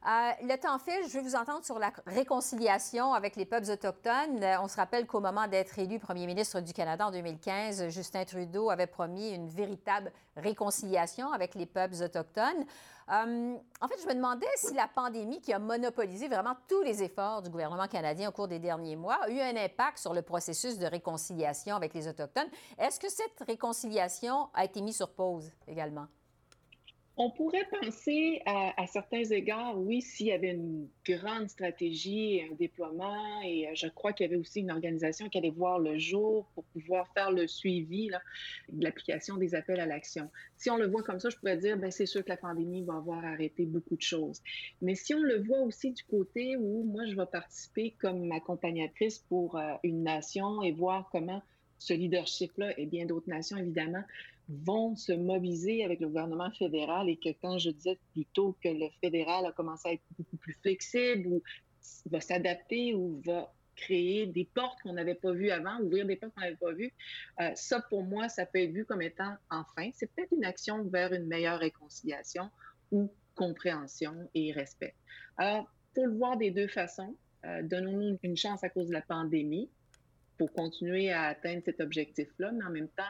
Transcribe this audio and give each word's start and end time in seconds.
Euh, 0.09 0.31
le 0.43 0.57
temps 0.57 0.79
file, 0.79 1.07
je 1.07 1.19
veux 1.19 1.23
vous 1.23 1.37
entendre 1.37 1.63
sur 1.67 1.79
la 1.79 1.93
réconciliation 2.07 3.13
avec 3.13 3.37
les 3.37 3.45
peuples 3.45 3.71
autochtones. 3.71 4.43
Euh, 4.43 4.57
on 4.63 4.67
se 4.67 4.77
rappelle 4.77 5.07
qu'au 5.07 5.21
moment 5.21 5.47
d'être 5.47 5.79
élu 5.79 5.99
premier 5.99 6.27
ministre 6.27 6.61
du 6.61 6.73
Canada 6.73 7.09
en 7.09 7.11
2015, 7.11 7.91
Justin 7.91 8.25
Trudeau 8.25 8.71
avait 8.71 8.87
promis 8.87 9.35
une 9.35 9.49
véritable 9.49 10.11
réconciliation 10.35 11.31
avec 11.31 11.55
les 11.55 11.67
peuples 11.67 12.03
autochtones. 12.03 12.65
Euh, 13.11 13.55
en 13.83 13.89
fait, 13.89 14.01
je 14.03 14.09
me 14.09 14.15
demandais 14.15 14.47
si 14.57 14.73
la 14.73 14.89
pandémie 14.89 15.43
qui 15.43 15.53
a 15.53 15.59
monopolisé 15.59 16.27
vraiment 16.27 16.57
tous 16.69 16.81
les 16.81 17.03
efforts 17.03 17.43
du 17.43 17.51
gouvernement 17.51 17.87
canadien 17.87 18.31
au 18.31 18.33
cours 18.33 18.49
des 18.49 18.59
derniers 18.59 18.97
mois 18.97 19.19
a 19.25 19.29
eu 19.29 19.39
un 19.41 19.57
impact 19.57 19.99
sur 19.99 20.15
le 20.15 20.23
processus 20.23 20.79
de 20.79 20.87
réconciliation 20.87 21.77
avec 21.77 21.93
les 21.93 22.09
Autochtones. 22.09 22.49
Est-ce 22.79 22.99
que 22.99 23.11
cette 23.11 23.47
réconciliation 23.47 24.49
a 24.55 24.65
été 24.65 24.81
mise 24.81 24.97
sur 24.97 25.11
pause 25.11 25.53
également? 25.67 26.07
On 27.21 27.31
pourrait 27.31 27.67
penser 27.83 28.41
à, 28.47 28.87
certains 28.87 29.25
égards, 29.25 29.77
oui, 29.77 30.03
s'il 30.03 30.29
y 30.29 30.33
avait 30.33 30.53
une 30.53 30.89
grande 31.05 31.49
stratégie 31.49 32.41
un 32.49 32.55
déploiement, 32.55 33.43
et 33.43 33.67
euh, 33.67 33.73
je 33.75 33.89
crois 33.89 34.13
qu'il 34.13 34.25
y 34.25 34.29
avait 34.29 34.39
aussi 34.39 34.61
une 34.61 34.71
organisation 34.71 35.29
qui 35.29 35.37
allait 35.37 35.51
voir 35.51 35.81
le 35.81 35.99
jour 35.99 36.49
pour 36.55 36.63
pouvoir 36.67 37.13
faire 37.15 37.33
le 37.33 37.49
suivi 37.49 38.09
de 38.69 38.85
l'application 38.85 39.37
des 39.37 39.57
appels 39.57 39.81
à 39.81 39.87
l'action. 39.87 40.31
Si 40.57 40.71
on 40.71 40.77
le 40.77 40.87
voit 40.87 41.03
comme 41.03 41.19
ça, 41.19 41.29
je 41.29 41.37
pourrais 41.39 41.57
dire, 41.57 41.77
ben, 41.77 41.91
c'est 41.91 42.07
sûr 42.07 42.23
que 42.23 42.29
la 42.29 42.37
pandémie 42.37 42.85
va 42.85 42.95
avoir 42.95 43.25
arrêté 43.25 43.67
beaucoup 43.67 43.97
de 43.97 44.03
choses. 44.03 44.41
Mais 44.81 44.95
si 44.95 45.13
on 45.13 45.21
le 45.21 45.43
voit 45.43 45.63
aussi 45.63 45.91
du 45.91 46.05
côté 46.05 46.57
où 46.57 46.85
moi, 46.85 47.05
je 47.07 47.17
vais 47.17 47.27
participer 47.27 47.97
comme 48.01 48.31
accompagnatrice 48.31 49.19
pour 49.29 49.57
euh, 49.57 49.75
une 49.83 50.05
nation 50.05 50.63
et 50.63 50.71
voir 50.71 51.09
comment 51.11 51.43
ce 51.81 51.95
leadership-là 51.95 52.79
et 52.79 52.87
bien 52.87 53.07
d'autres 53.07 53.29
nations, 53.29 53.57
évidemment, 53.57 54.05
vont 54.49 54.97
se 54.97 55.13
mobiliser 55.13 55.85
avec 55.85 56.01
le 56.01 56.09
gouvernement 56.09 56.51
fédéral 56.53 57.09
et 57.09 57.17
que 57.17 57.31
quand 57.43 57.59
je 57.59 57.71
disais 57.71 57.99
plutôt 58.13 58.57
que 58.63 58.69
le 58.69 58.89
fédéral 59.01 59.45
a 59.47 59.53
commencé 59.53 59.89
à 59.89 59.93
être 59.93 60.03
beaucoup 60.17 60.37
plus 60.37 60.55
flexible 60.55 61.29
ou 61.29 61.43
va 62.07 62.21
s'adapter 62.21 62.95
ou 62.95 63.21
va 63.25 63.53
créer 63.77 64.27
des 64.27 64.45
portes 64.45 64.81
qu'on 64.83 64.95
n'avait 64.95 65.15
pas 65.15 65.33
vues 65.33 65.51
avant, 65.51 65.81
ouvrir 65.81 66.07
des 66.07 66.17
portes 66.17 66.35
qu'on 66.35 66.41
n'avait 66.41 66.57
pas 66.57 66.73
vues, 66.73 66.93
euh, 67.41 67.51
ça 67.55 67.81
pour 67.89 68.03
moi, 68.03 68.29
ça 68.29 68.45
peut 68.45 68.59
être 68.59 68.73
vu 68.73 68.85
comme 68.85 69.03
étant 69.03 69.37
enfin, 69.51 69.91
c'est 69.95 70.13
peut-être 70.13 70.33
une 70.33 70.45
action 70.45 70.83
vers 70.85 71.13
une 71.13 71.27
meilleure 71.27 71.61
réconciliation 71.61 72.51
ou 72.91 73.13
compréhension 73.35 74.29
et 74.35 74.53
respect. 74.53 74.95
Alors, 75.37 75.71
faut 75.95 76.07
le 76.07 76.17
voir 76.17 76.37
des 76.37 76.51
deux 76.51 76.67
façons. 76.67 77.17
Euh, 77.45 77.63
donnons-nous 77.63 78.19
une 78.25 78.37
chance 78.37 78.65
à 78.65 78.69
cause 78.69 78.89
de 78.89 78.93
la 78.93 79.03
pandémie 79.03 79.71
pour 80.39 80.53
continuer 80.53 81.13
à 81.13 81.25
atteindre 81.27 81.63
cet 81.65 81.81
objectif-là, 81.81 82.51
mais 82.53 82.65
en 82.65 82.71
même 82.71 82.89
temps, 82.89 83.05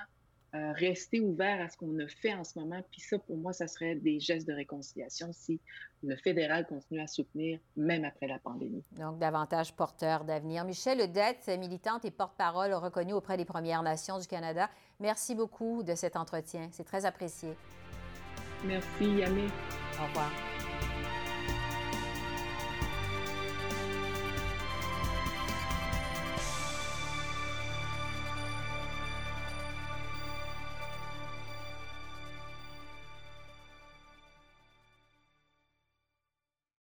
euh, 0.55 0.73
rester 0.73 1.21
ouvert 1.21 1.61
à 1.61 1.69
ce 1.69 1.77
qu'on 1.77 1.99
a 1.99 2.09
fait 2.09 2.33
en 2.33 2.43
ce 2.43 2.59
moment. 2.59 2.81
Puis 2.91 3.03
ça, 3.03 3.19
pour 3.19 3.37
moi, 3.37 3.53
ça 3.53 3.69
serait 3.69 3.97
des 3.97 4.19
gestes 4.19 4.49
de 4.49 4.55
réconciliation 4.55 5.29
si 5.33 5.61
le 6.03 6.17
fédéral 6.17 6.67
continue 6.67 7.01
à 7.01 7.07
soutenir, 7.07 7.59
même 7.77 8.05
après 8.05 8.29
la 8.29 8.39
pandémie. 8.39 8.83
Donc, 8.93 9.19
davantage 9.19 9.75
porteur 9.75 10.25
d'avenir. 10.25 10.65
Michel 10.65 11.01
Odette, 11.03 11.49
militante 11.59 12.05
et 12.05 12.11
porte-parole 12.11 12.73
reconnue 12.73 13.13
auprès 13.13 13.37
des 13.37 13.45
Premières 13.45 13.83
Nations 13.83 14.19
du 14.19 14.27
Canada. 14.27 14.71
Merci 15.01 15.35
beaucoup 15.35 15.83
de 15.83 15.95
cet 15.95 16.17
entretien. 16.17 16.69
C'est 16.73 16.85
très 16.85 17.05
apprécié. 17.05 17.51
Merci, 18.65 19.05
Yamé. 19.05 19.47
Au 20.01 20.07
revoir. 20.07 20.48